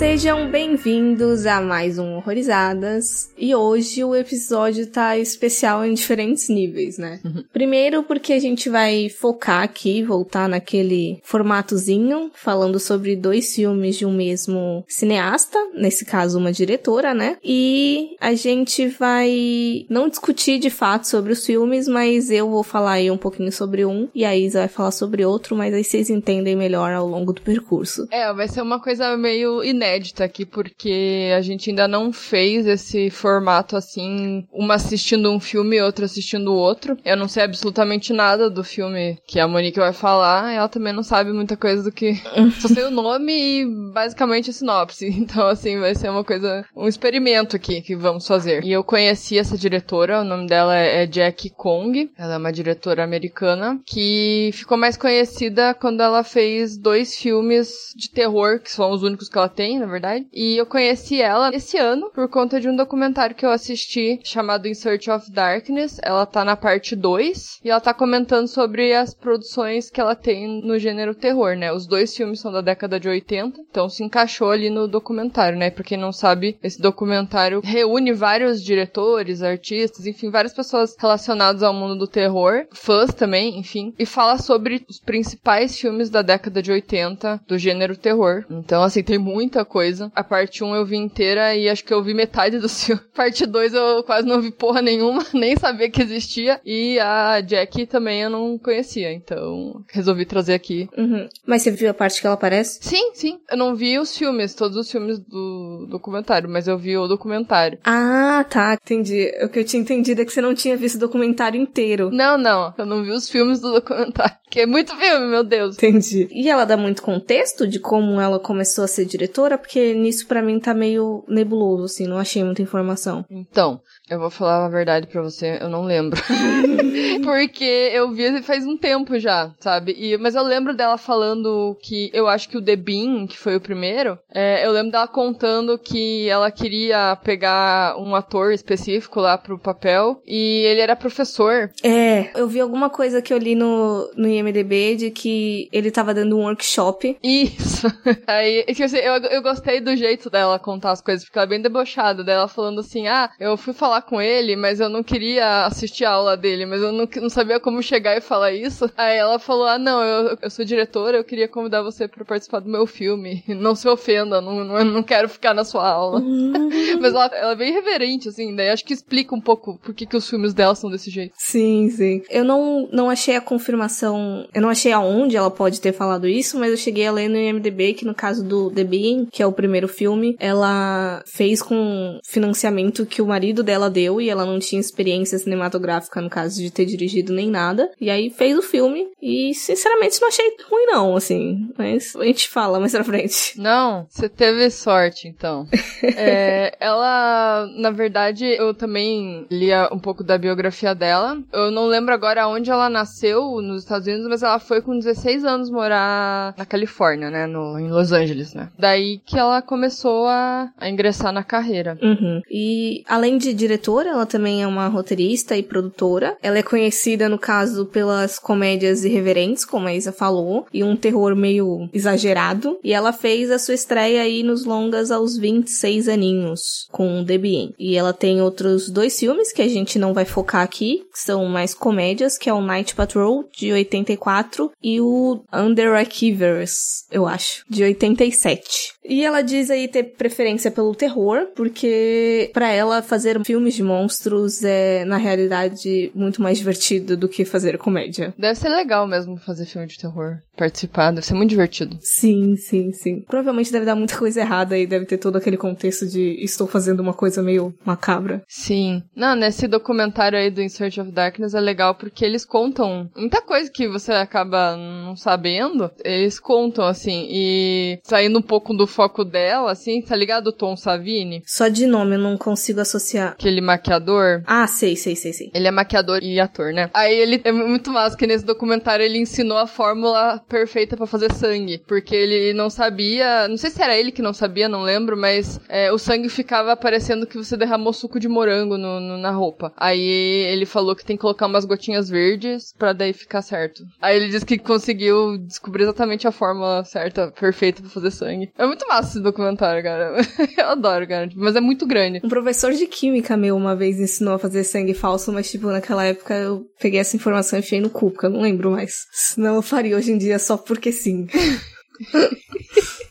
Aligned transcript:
Sejam 0.00 0.50
bem-vindos 0.50 1.44
a 1.44 1.60
mais 1.60 1.98
um 1.98 2.16
Horrorizadas. 2.16 3.30
E 3.36 3.54
hoje 3.54 4.02
o 4.02 4.16
episódio 4.16 4.86
tá 4.86 5.18
especial 5.18 5.84
em 5.84 5.92
diferentes 5.92 6.48
níveis, 6.48 6.96
né? 6.96 7.20
Uhum. 7.22 7.44
Primeiro 7.52 8.02
porque 8.02 8.32
a 8.32 8.38
gente 8.38 8.70
vai 8.70 9.10
focar 9.10 9.62
aqui, 9.62 10.02
voltar 10.02 10.48
naquele 10.48 11.20
formatozinho, 11.22 12.30
falando 12.32 12.80
sobre 12.80 13.14
dois 13.14 13.54
filmes 13.54 13.96
de 13.96 14.06
um 14.06 14.12
mesmo 14.12 14.82
cineasta, 14.88 15.58
nesse 15.74 16.06
caso 16.06 16.38
uma 16.38 16.50
diretora, 16.50 17.12
né? 17.12 17.36
E 17.44 18.16
a 18.22 18.32
gente 18.32 18.88
vai 18.88 19.84
não 19.90 20.08
discutir 20.08 20.58
de 20.58 20.70
fato 20.70 21.08
sobre 21.08 21.34
os 21.34 21.44
filmes, 21.44 21.86
mas 21.86 22.30
eu 22.30 22.48
vou 22.48 22.62
falar 22.62 22.92
aí 22.92 23.10
um 23.10 23.18
pouquinho 23.18 23.52
sobre 23.52 23.84
um 23.84 24.08
e 24.14 24.24
a 24.24 24.34
Isa 24.34 24.60
vai 24.60 24.68
falar 24.68 24.92
sobre 24.92 25.26
outro, 25.26 25.54
mas 25.54 25.74
aí 25.74 25.84
vocês 25.84 26.08
entendem 26.08 26.56
melhor 26.56 26.90
ao 26.90 27.06
longo 27.06 27.34
do 27.34 27.42
percurso. 27.42 28.08
É, 28.10 28.32
vai 28.32 28.48
ser 28.48 28.62
uma 28.62 28.80
coisa 28.80 29.14
meio 29.14 29.62
inédita 29.62 29.89
inédita 29.90 30.24
aqui, 30.24 30.44
porque 30.44 31.32
a 31.36 31.40
gente 31.40 31.70
ainda 31.70 31.88
não 31.88 32.12
fez 32.12 32.66
esse 32.66 33.10
formato 33.10 33.76
assim, 33.76 34.46
uma 34.52 34.74
assistindo 34.74 35.30
um 35.30 35.40
filme 35.40 35.76
e 35.76 35.82
outra 35.82 36.04
assistindo 36.04 36.52
o 36.52 36.56
outro. 36.56 36.96
Eu 37.04 37.16
não 37.16 37.28
sei 37.28 37.42
absolutamente 37.42 38.12
nada 38.12 38.48
do 38.48 38.62
filme 38.62 39.18
que 39.26 39.40
a 39.40 39.48
Monique 39.48 39.78
vai 39.78 39.92
falar, 39.92 40.52
ela 40.52 40.68
também 40.68 40.92
não 40.92 41.02
sabe 41.02 41.32
muita 41.32 41.56
coisa 41.56 41.82
do 41.82 41.92
que. 41.92 42.14
Só 42.60 42.68
sei 42.68 42.84
o 42.84 42.90
nome 42.90 43.32
e 43.32 43.66
basicamente 43.92 44.50
a 44.50 44.52
sinopse. 44.52 45.10
Então, 45.30 45.46
assim, 45.46 45.78
vai 45.78 45.94
ser 45.94 46.08
uma 46.08 46.24
coisa, 46.24 46.64
um 46.74 46.88
experimento 46.88 47.54
aqui 47.54 47.82
que 47.82 47.94
vamos 47.94 48.26
fazer. 48.26 48.64
E 48.64 48.72
eu 48.72 48.82
conheci 48.82 49.38
essa 49.38 49.56
diretora, 49.56 50.22
o 50.22 50.24
nome 50.24 50.46
dela 50.48 50.76
é, 50.76 51.02
é 51.02 51.06
Jack 51.06 51.50
Kong, 51.50 52.10
ela 52.18 52.34
é 52.34 52.38
uma 52.38 52.52
diretora 52.52 53.04
americana 53.04 53.78
que 53.86 54.50
ficou 54.54 54.76
mais 54.76 54.96
conhecida 54.96 55.74
quando 55.74 56.00
ela 56.00 56.24
fez 56.24 56.76
dois 56.76 57.14
filmes 57.14 57.92
de 57.94 58.10
terror, 58.10 58.60
que 58.60 58.72
são 58.72 58.90
os 58.90 59.02
únicos 59.02 59.28
que 59.28 59.38
ela 59.38 59.48
tem, 59.48 59.79
na 59.80 59.86
verdade. 59.86 60.26
E 60.32 60.56
eu 60.56 60.66
conheci 60.66 61.20
ela 61.20 61.50
esse 61.54 61.76
ano 61.76 62.10
por 62.14 62.28
conta 62.28 62.60
de 62.60 62.68
um 62.68 62.76
documentário 62.76 63.34
que 63.34 63.44
eu 63.44 63.50
assisti 63.50 64.20
chamado 64.22 64.68
In 64.68 64.74
Search 64.74 65.10
of 65.10 65.30
Darkness. 65.30 65.98
Ela 66.02 66.26
tá 66.26 66.44
na 66.44 66.56
parte 66.56 66.94
2 66.94 67.60
e 67.64 67.70
ela 67.70 67.80
tá 67.80 67.92
comentando 67.92 68.46
sobre 68.46 68.94
as 68.94 69.14
produções 69.14 69.90
que 69.90 70.00
ela 70.00 70.14
tem 70.14 70.62
no 70.62 70.78
gênero 70.78 71.14
terror, 71.14 71.56
né? 71.56 71.72
Os 71.72 71.86
dois 71.86 72.16
filmes 72.16 72.40
são 72.40 72.52
da 72.52 72.60
década 72.60 73.00
de 73.00 73.08
80, 73.08 73.60
então 73.70 73.88
se 73.88 74.04
encaixou 74.04 74.50
ali 74.50 74.70
no 74.70 74.86
documentário, 74.86 75.58
né? 75.58 75.70
Pra 75.70 75.84
quem 75.84 75.98
não 75.98 76.12
sabe, 76.12 76.58
esse 76.62 76.80
documentário 76.80 77.60
reúne 77.62 78.12
vários 78.12 78.62
diretores, 78.62 79.42
artistas, 79.42 80.06
enfim, 80.06 80.30
várias 80.30 80.52
pessoas 80.52 80.96
relacionadas 80.98 81.62
ao 81.62 81.72
mundo 81.72 81.96
do 81.96 82.06
terror, 82.06 82.66
fãs 82.72 83.12
também, 83.14 83.58
enfim, 83.58 83.94
e 83.98 84.06
fala 84.06 84.38
sobre 84.38 84.84
os 84.88 85.00
principais 85.00 85.78
filmes 85.78 86.10
da 86.10 86.22
década 86.22 86.62
de 86.62 86.70
80 86.70 87.40
do 87.46 87.58
gênero 87.58 87.96
terror. 87.96 88.44
Então, 88.50 88.82
assim, 88.82 89.02
tem 89.02 89.18
muita 89.18 89.64
coisa. 89.70 90.10
A 90.14 90.24
parte 90.24 90.64
1 90.64 90.74
eu 90.74 90.84
vi 90.84 90.96
inteira 90.96 91.54
e 91.54 91.68
acho 91.68 91.84
que 91.84 91.94
eu 91.94 92.02
vi 92.02 92.12
metade 92.12 92.58
do 92.58 92.68
filme. 92.68 93.00
Parte 93.14 93.46
2 93.46 93.72
eu 93.72 94.02
quase 94.02 94.26
não 94.26 94.42
vi 94.42 94.50
porra 94.50 94.82
nenhuma, 94.82 95.24
nem 95.32 95.56
sabia 95.56 95.88
que 95.88 96.02
existia. 96.02 96.60
E 96.66 96.98
a 96.98 97.40
Jack 97.40 97.86
também 97.86 98.22
eu 98.22 98.30
não 98.30 98.58
conhecia, 98.58 99.12
então 99.12 99.82
resolvi 99.88 100.24
trazer 100.24 100.54
aqui. 100.54 100.88
Uhum. 100.98 101.28
Mas 101.46 101.62
você 101.62 101.70
viu 101.70 101.90
a 101.90 101.94
parte 101.94 102.20
que 102.20 102.26
ela 102.26 102.34
aparece? 102.34 102.78
Sim, 102.82 103.12
sim. 103.14 103.38
Eu 103.50 103.56
não 103.56 103.74
vi 103.74 103.98
os 103.98 104.16
filmes, 104.16 104.54
todos 104.54 104.76
os 104.76 104.90
filmes 104.90 105.18
do 105.18 105.86
documentário, 105.88 106.48
mas 106.48 106.66
eu 106.66 106.76
vi 106.76 106.96
o 106.96 107.06
documentário. 107.06 107.78
Ah, 107.84 108.44
tá, 108.48 108.74
entendi. 108.74 109.30
O 109.42 109.48
que 109.48 109.60
eu 109.60 109.64
tinha 109.64 109.80
entendido 109.80 110.20
é 110.20 110.24
que 110.24 110.32
você 110.32 110.40
não 110.40 110.54
tinha 110.54 110.76
visto 110.76 110.96
o 110.96 111.00
documentário 111.00 111.60
inteiro. 111.60 112.10
Não, 112.10 112.36
não. 112.36 112.74
Eu 112.76 112.86
não 112.86 113.04
vi 113.04 113.10
os 113.10 113.28
filmes 113.28 113.60
do 113.60 113.72
documentário. 113.72 114.34
Que 114.50 114.62
é 114.62 114.66
muito 114.66 114.96
filme, 114.96 115.28
meu 115.28 115.44
Deus. 115.44 115.76
Entendi. 115.76 116.28
E 116.32 116.50
ela 116.50 116.64
dá 116.64 116.76
muito 116.76 117.02
contexto 117.02 117.68
de 117.68 117.78
como 117.78 118.20
ela 118.20 118.40
começou 118.40 118.82
a 118.82 118.88
ser 118.88 119.04
diretora? 119.04 119.56
Porque 119.60 119.94
nisso 119.94 120.26
para 120.26 120.42
mim 120.42 120.58
tá 120.58 120.74
meio 120.74 121.24
nebuloso, 121.28 121.84
assim, 121.84 122.06
não 122.06 122.18
achei 122.18 122.42
muita 122.42 122.62
informação. 122.62 123.24
Então, 123.30 123.80
eu 124.08 124.18
vou 124.18 124.30
falar 124.30 124.64
a 124.64 124.68
verdade 124.68 125.06
para 125.06 125.22
você, 125.22 125.58
eu 125.60 125.68
não 125.68 125.84
lembro. 125.84 126.20
Porque 127.22 127.90
eu 127.92 128.10
vi 128.10 128.42
faz 128.42 128.66
um 128.66 128.76
tempo 128.76 129.18
já, 129.18 129.52
sabe? 129.60 129.94
E, 129.96 130.16
mas 130.16 130.34
eu 130.34 130.42
lembro 130.42 130.74
dela 130.74 130.96
falando 130.96 131.76
que 131.82 132.10
eu 132.12 132.26
acho 132.26 132.48
que 132.48 132.56
o 132.56 132.62
Bean, 132.62 133.26
que 133.26 133.38
foi 133.38 133.56
o 133.56 133.60
primeiro, 133.60 134.18
é, 134.32 134.66
eu 134.66 134.72
lembro 134.72 134.92
dela 134.92 135.08
contando 135.08 135.78
que 135.78 136.28
ela 136.28 136.50
queria 136.50 137.16
pegar 137.22 137.96
um 137.98 138.14
ator 138.14 138.52
específico 138.52 139.20
lá 139.20 139.36
pro 139.36 139.58
papel 139.58 140.20
e 140.26 140.64
ele 140.66 140.80
era 140.80 140.96
professor. 140.96 141.70
É, 141.82 142.30
eu 142.34 142.48
vi 142.48 142.60
alguma 142.60 142.90
coisa 142.90 143.22
que 143.22 143.32
eu 143.32 143.38
li 143.38 143.54
no, 143.54 144.10
no 144.16 144.28
IMDB 144.28 144.96
de 144.96 145.10
que 145.10 145.68
ele 145.72 145.90
tava 145.90 146.14
dando 146.14 146.36
um 146.36 146.42
workshop. 146.42 147.16
Isso. 147.22 147.86
Aí, 148.26 148.64
tipo 148.66 148.84
assim, 148.84 148.98
eu, 148.98 149.39
eu 149.40 149.42
gostei 149.42 149.80
do 149.80 149.96
jeito 149.96 150.30
dela 150.30 150.58
contar 150.58 150.92
as 150.92 151.00
coisas, 151.00 151.24
porque 151.24 151.38
ela 151.38 151.46
é 151.46 151.48
bem 151.48 151.60
debochada, 151.60 152.22
dela 152.22 152.46
falando 152.46 152.80
assim, 152.80 153.08
ah, 153.08 153.30
eu 153.40 153.56
fui 153.56 153.72
falar 153.72 154.02
com 154.02 154.20
ele, 154.20 154.54
mas 154.54 154.80
eu 154.80 154.88
não 154.88 155.02
queria 155.02 155.64
assistir 155.66 156.04
a 156.04 156.12
aula 156.12 156.36
dele, 156.36 156.66
mas 156.66 156.82
eu 156.82 156.92
não, 156.92 157.08
não 157.20 157.30
sabia 157.30 157.58
como 157.58 157.82
chegar 157.82 158.16
e 158.16 158.20
falar 158.20 158.52
isso. 158.52 158.90
Aí 158.96 159.16
ela 159.16 159.38
falou: 159.38 159.66
Ah, 159.66 159.78
não, 159.78 160.02
eu, 160.02 160.38
eu 160.42 160.50
sou 160.50 160.64
diretora, 160.64 161.16
eu 161.16 161.24
queria 161.24 161.48
convidar 161.48 161.82
você 161.82 162.06
para 162.06 162.24
participar 162.24 162.60
do 162.60 162.70
meu 162.70 162.86
filme. 162.86 163.42
Não 163.60 163.74
se 163.74 163.88
ofenda, 163.88 164.40
não, 164.40 164.64
não, 164.64 164.84
não 164.84 165.02
quero 165.02 165.28
ficar 165.28 165.52
na 165.52 165.64
sua 165.64 165.86
aula. 165.86 166.20
mas 167.00 167.12
ela, 167.12 167.26
ela 167.26 167.52
é 167.52 167.56
bem 167.56 167.72
reverente, 167.72 168.28
assim, 168.28 168.54
daí 168.54 168.70
acho 168.70 168.84
que 168.84 168.94
explica 168.94 169.34
um 169.34 169.40
pouco 169.40 169.78
por 169.82 169.94
que, 169.94 170.06
que 170.06 170.16
os 170.16 170.28
filmes 170.28 170.54
dela 170.54 170.74
são 170.74 170.90
desse 170.90 171.10
jeito. 171.10 171.34
Sim, 171.36 171.90
sim. 171.90 172.22
Eu 172.30 172.44
não, 172.44 172.88
não 172.90 173.10
achei 173.10 173.36
a 173.36 173.40
confirmação, 173.40 174.48
eu 174.54 174.62
não 174.62 174.70
achei 174.70 174.92
aonde 174.92 175.36
ela 175.36 175.50
pode 175.50 175.80
ter 175.80 175.92
falado 175.92 176.26
isso, 176.26 176.58
mas 176.58 176.70
eu 176.70 176.76
cheguei 176.76 177.06
a 177.06 177.12
ler 177.12 177.28
no 177.28 177.36
IMDB 177.36 177.94
que 177.94 178.04
no 178.04 178.14
caso 178.14 178.42
do 178.42 178.70
The 178.70 178.84
Being, 178.84 179.26
que 179.30 179.42
é 179.42 179.46
o 179.46 179.52
primeiro 179.52 179.88
filme, 179.88 180.36
ela 180.38 181.22
fez 181.26 181.62
com 181.62 182.18
financiamento 182.24 183.06
que 183.06 183.22
o 183.22 183.26
marido 183.26 183.62
dela 183.62 183.90
deu 183.90 184.20
e 184.20 184.28
ela 184.28 184.44
não 184.44 184.58
tinha 184.58 184.80
experiência 184.80 185.38
cinematográfica 185.38 186.20
no 186.20 186.30
caso 186.30 186.60
de 186.60 186.70
ter 186.70 186.84
dirigido 186.84 187.32
nem 187.32 187.50
nada. 187.50 187.90
E 188.00 188.10
aí 188.10 188.30
fez 188.30 188.56
o 188.56 188.62
filme 188.62 189.06
e 189.20 189.54
sinceramente 189.54 190.20
não 190.20 190.28
achei 190.28 190.56
ruim 190.68 190.86
não, 190.86 191.16
assim. 191.16 191.70
Mas 191.76 192.14
a 192.16 192.24
gente 192.24 192.48
fala 192.48 192.80
mais 192.80 192.92
pra 192.92 193.04
frente. 193.04 193.58
Não, 193.58 194.06
você 194.08 194.28
teve 194.28 194.70
sorte 194.70 195.28
então. 195.28 195.66
é, 196.16 196.76
ela, 196.80 197.68
na 197.76 197.90
verdade, 197.90 198.44
eu 198.44 198.74
também 198.74 199.46
lia 199.50 199.88
um 199.92 199.98
pouco 199.98 200.24
da 200.24 200.38
biografia 200.38 200.94
dela. 200.94 201.40
Eu 201.52 201.70
não 201.70 201.86
lembro 201.86 202.14
agora 202.14 202.48
onde 202.48 202.70
ela 202.70 202.88
nasceu 202.88 203.60
nos 203.60 203.82
Estados 203.82 204.06
Unidos, 204.06 204.26
mas 204.28 204.42
ela 204.42 204.58
foi 204.58 204.80
com 204.80 204.98
16 204.98 205.44
anos 205.44 205.70
morar 205.70 206.54
na 206.56 206.66
Califórnia, 206.66 207.30
né, 207.30 207.46
no, 207.46 207.78
em 207.78 207.90
Los 207.90 208.12
Angeles, 208.12 208.54
né. 208.54 208.68
Daí 208.78 209.19
que 209.24 209.38
ela 209.38 209.62
começou 209.62 210.26
a, 210.26 210.70
a 210.76 210.88
ingressar 210.88 211.32
na 211.32 211.42
carreira. 211.42 211.98
Uhum. 212.02 212.40
E 212.50 213.02
além 213.08 213.38
de 213.38 213.52
diretor 213.54 213.80
diretora, 213.80 214.10
ela 214.10 214.26
também 214.26 214.62
é 214.62 214.66
uma 214.66 214.88
roteirista 214.88 215.56
e 215.56 215.62
produtora. 215.62 216.36
Ela 216.42 216.58
é 216.58 216.62
conhecida, 216.62 217.28
no 217.28 217.38
caso, 217.38 217.86
pelas 217.86 218.38
comédias 218.38 219.04
irreverentes, 219.04 219.64
como 219.64 219.88
a 219.88 219.94
Isa 219.94 220.12
falou, 220.12 220.66
e 220.72 220.84
um 220.84 220.96
terror 220.96 221.34
meio 221.34 221.88
exagerado. 221.92 222.78
E 222.84 222.92
ela 222.92 223.12
fez 223.12 223.50
a 223.50 223.58
sua 223.58 223.74
estreia 223.74 224.22
aí 224.22 224.42
nos 224.42 224.64
longas 224.64 225.10
aos 225.10 225.36
26 225.36 226.08
aninhos, 226.08 226.88
com 226.90 227.24
The 227.24 227.38
Being. 227.38 227.74
E 227.78 227.96
ela 227.96 228.12
tem 228.12 228.42
outros 228.42 228.90
dois 228.90 229.18
filmes 229.18 229.52
que 229.52 229.62
a 229.62 229.68
gente 229.68 229.98
não 229.98 230.12
vai 230.12 230.24
focar 230.24 230.62
aqui, 230.62 231.04
que 231.12 231.18
são 231.18 231.46
mais 231.46 231.74
comédias, 231.74 232.36
que 232.36 232.50
é 232.50 232.52
o 232.52 232.60
Night 232.60 232.94
Patrol, 232.94 233.44
de 233.56 233.72
84, 233.72 234.70
e 234.82 235.00
o 235.00 235.42
Underachievers, 235.52 237.04
eu 237.10 237.26
acho, 237.26 237.64
de 237.68 237.82
87. 237.82 239.00
E 239.10 239.24
ela 239.24 239.42
diz 239.42 239.70
aí 239.70 239.88
ter 239.88 240.04
preferência 240.04 240.70
pelo 240.70 240.94
terror, 240.94 241.48
porque 241.56 242.48
para 242.54 242.70
ela 242.70 243.02
fazer 243.02 243.44
filmes 243.44 243.74
de 243.74 243.82
monstros 243.82 244.62
é, 244.62 245.04
na 245.04 245.16
realidade, 245.16 246.12
muito 246.14 246.40
mais 246.40 246.58
divertido 246.58 247.16
do 247.16 247.28
que 247.28 247.44
fazer 247.44 247.76
comédia. 247.76 248.32
Deve 248.38 248.54
ser 248.54 248.68
legal 248.68 249.08
mesmo 249.08 249.36
fazer 249.36 249.66
filme 249.66 249.88
de 249.88 249.98
terror. 249.98 250.38
Participar, 250.56 251.10
deve 251.10 251.26
ser 251.26 251.34
muito 251.34 251.50
divertido. 251.50 251.98
Sim, 252.00 252.54
sim, 252.54 252.92
sim. 252.92 253.22
Provavelmente 253.22 253.72
deve 253.72 253.84
dar 253.84 253.96
muita 253.96 254.16
coisa 254.16 254.42
errada 254.42 254.78
e 254.78 254.86
deve 254.86 255.06
ter 255.06 255.18
todo 255.18 255.36
aquele 255.36 255.56
contexto 255.56 256.06
de 256.06 256.36
estou 256.44 256.68
fazendo 256.68 257.00
uma 257.00 257.14
coisa 257.14 257.42
meio 257.42 257.74
macabra. 257.84 258.44
Sim. 258.46 259.02
Não, 259.16 259.34
nesse 259.34 259.66
documentário 259.66 260.38
aí 260.38 260.50
do 260.50 260.62
In 260.62 260.68
Search 260.68 261.00
of 261.00 261.10
Darkness 261.10 261.54
é 261.54 261.60
legal 261.60 261.96
porque 261.96 262.24
eles 262.24 262.44
contam 262.44 263.10
muita 263.16 263.42
coisa 263.42 263.70
que 263.72 263.88
você 263.88 264.12
acaba 264.12 264.76
não 264.76 265.16
sabendo. 265.16 265.90
Eles 266.04 266.38
contam, 266.38 266.84
assim, 266.84 267.26
e 267.28 267.98
saindo 268.04 268.38
um 268.38 268.42
pouco 268.42 268.72
do 268.72 268.86
foco 269.00 269.24
dela, 269.24 269.72
assim, 269.72 270.02
tá 270.02 270.14
ligado? 270.14 270.48
O 270.48 270.52
Tom 270.52 270.76
Savini? 270.76 271.42
Só 271.46 271.68
de 271.68 271.86
nome 271.86 272.16
eu 272.16 272.18
não 272.18 272.36
consigo 272.36 272.82
associar. 272.82 273.32
Aquele 273.32 273.62
maquiador. 273.62 274.42
Ah, 274.46 274.66
sei, 274.66 274.94
sei, 274.94 275.16
sei, 275.16 275.32
sei. 275.32 275.50
Ele 275.54 275.66
é 275.66 275.70
maquiador 275.70 276.22
e 276.22 276.38
ator, 276.38 276.70
né? 276.70 276.90
Aí 276.92 277.16
ele 277.16 277.40
é 277.42 277.50
muito 277.50 277.90
massa 277.90 278.14
que 278.14 278.26
nesse 278.26 278.44
documentário 278.44 279.02
ele 279.02 279.16
ensinou 279.16 279.56
a 279.56 279.66
fórmula 279.66 280.42
perfeita 280.46 280.98
para 280.98 281.06
fazer 281.06 281.32
sangue. 281.32 281.82
Porque 281.88 282.14
ele 282.14 282.52
não 282.52 282.68
sabia. 282.68 283.48
Não 283.48 283.56
sei 283.56 283.70
se 283.70 283.82
era 283.82 283.96
ele 283.96 284.12
que 284.12 284.20
não 284.20 284.34
sabia, 284.34 284.68
não 284.68 284.82
lembro, 284.82 285.16
mas 285.16 285.58
é, 285.66 285.90
o 285.90 285.96
sangue 285.96 286.28
ficava 286.28 286.76
parecendo 286.76 287.26
que 287.26 287.38
você 287.38 287.56
derramou 287.56 287.94
suco 287.94 288.20
de 288.20 288.28
morango 288.28 288.76
no, 288.76 289.00
no, 289.00 289.16
na 289.16 289.30
roupa. 289.30 289.72
Aí 289.78 290.44
ele 290.46 290.66
falou 290.66 290.94
que 290.94 291.06
tem 291.06 291.16
que 291.16 291.22
colocar 291.22 291.46
umas 291.46 291.64
gotinhas 291.64 292.10
verdes 292.10 292.74
para 292.78 292.92
daí 292.92 293.14
ficar 293.14 293.40
certo. 293.40 293.82
Aí 293.98 294.14
ele 294.14 294.28
disse 294.28 294.44
que 294.44 294.58
conseguiu 294.58 295.38
descobrir 295.38 295.84
exatamente 295.84 296.28
a 296.28 296.32
fórmula 296.32 296.84
certa, 296.84 297.30
perfeita 297.30 297.80
para 297.80 297.90
fazer 297.90 298.10
sangue. 298.10 298.52
É 298.58 298.66
muito 298.66 298.86
massa 298.90 299.10
esse 299.10 299.20
documentário, 299.20 299.82
cara. 299.82 300.16
Eu 300.58 300.68
adoro, 300.68 301.06
cara. 301.06 301.30
Mas 301.36 301.54
é 301.54 301.60
muito 301.60 301.86
grande. 301.86 302.20
Um 302.24 302.28
professor 302.28 302.72
de 302.72 302.86
química 302.86 303.36
meu 303.36 303.56
uma 303.56 303.76
vez 303.76 304.00
ensinou 304.00 304.34
a 304.34 304.38
fazer 304.38 304.64
sangue 304.64 304.94
falso, 304.94 305.32
mas 305.32 305.50
tipo, 305.50 305.68
naquela 305.68 306.04
época 306.04 306.34
eu 306.34 306.66
peguei 306.80 307.00
essa 307.00 307.16
informação 307.16 307.58
e 307.58 307.60
enfiei 307.60 307.80
no 307.80 307.90
cu, 307.90 308.10
porque 308.10 308.26
eu 308.26 308.30
não 308.30 308.40
lembro 308.40 308.72
mais. 308.72 309.06
Senão 309.12 309.54
eu 309.56 309.62
faria 309.62 309.96
hoje 309.96 310.12
em 310.12 310.18
dia 310.18 310.38
só 310.38 310.56
porque 310.56 310.90
sim. 310.90 311.26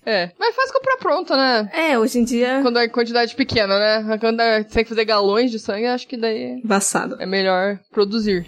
É, 0.06 0.31
mas 0.40 0.56
faz 0.56 0.72
comprar 0.72 0.98
pronto, 0.98 1.36
né? 1.36 1.70
É, 1.72 2.00
hoje 2.00 2.18
em 2.18 2.24
dia. 2.24 2.62
Quando 2.64 2.80
é 2.80 2.88
quantidade 2.88 3.36
pequena, 3.36 3.78
né? 3.78 4.18
Quando 4.18 4.40
é, 4.40 4.64
tem 4.64 4.84
que 4.84 4.90
fazer 4.90 5.06
galões 5.06 5.52
de 5.52 5.60
sangue, 5.60 5.86
acho 5.86 6.08
que 6.08 6.18
daí. 6.18 6.60
Embaçado. 6.64 7.16
É 7.20 7.28
melhor 7.28 7.80
produzir. 7.92 8.48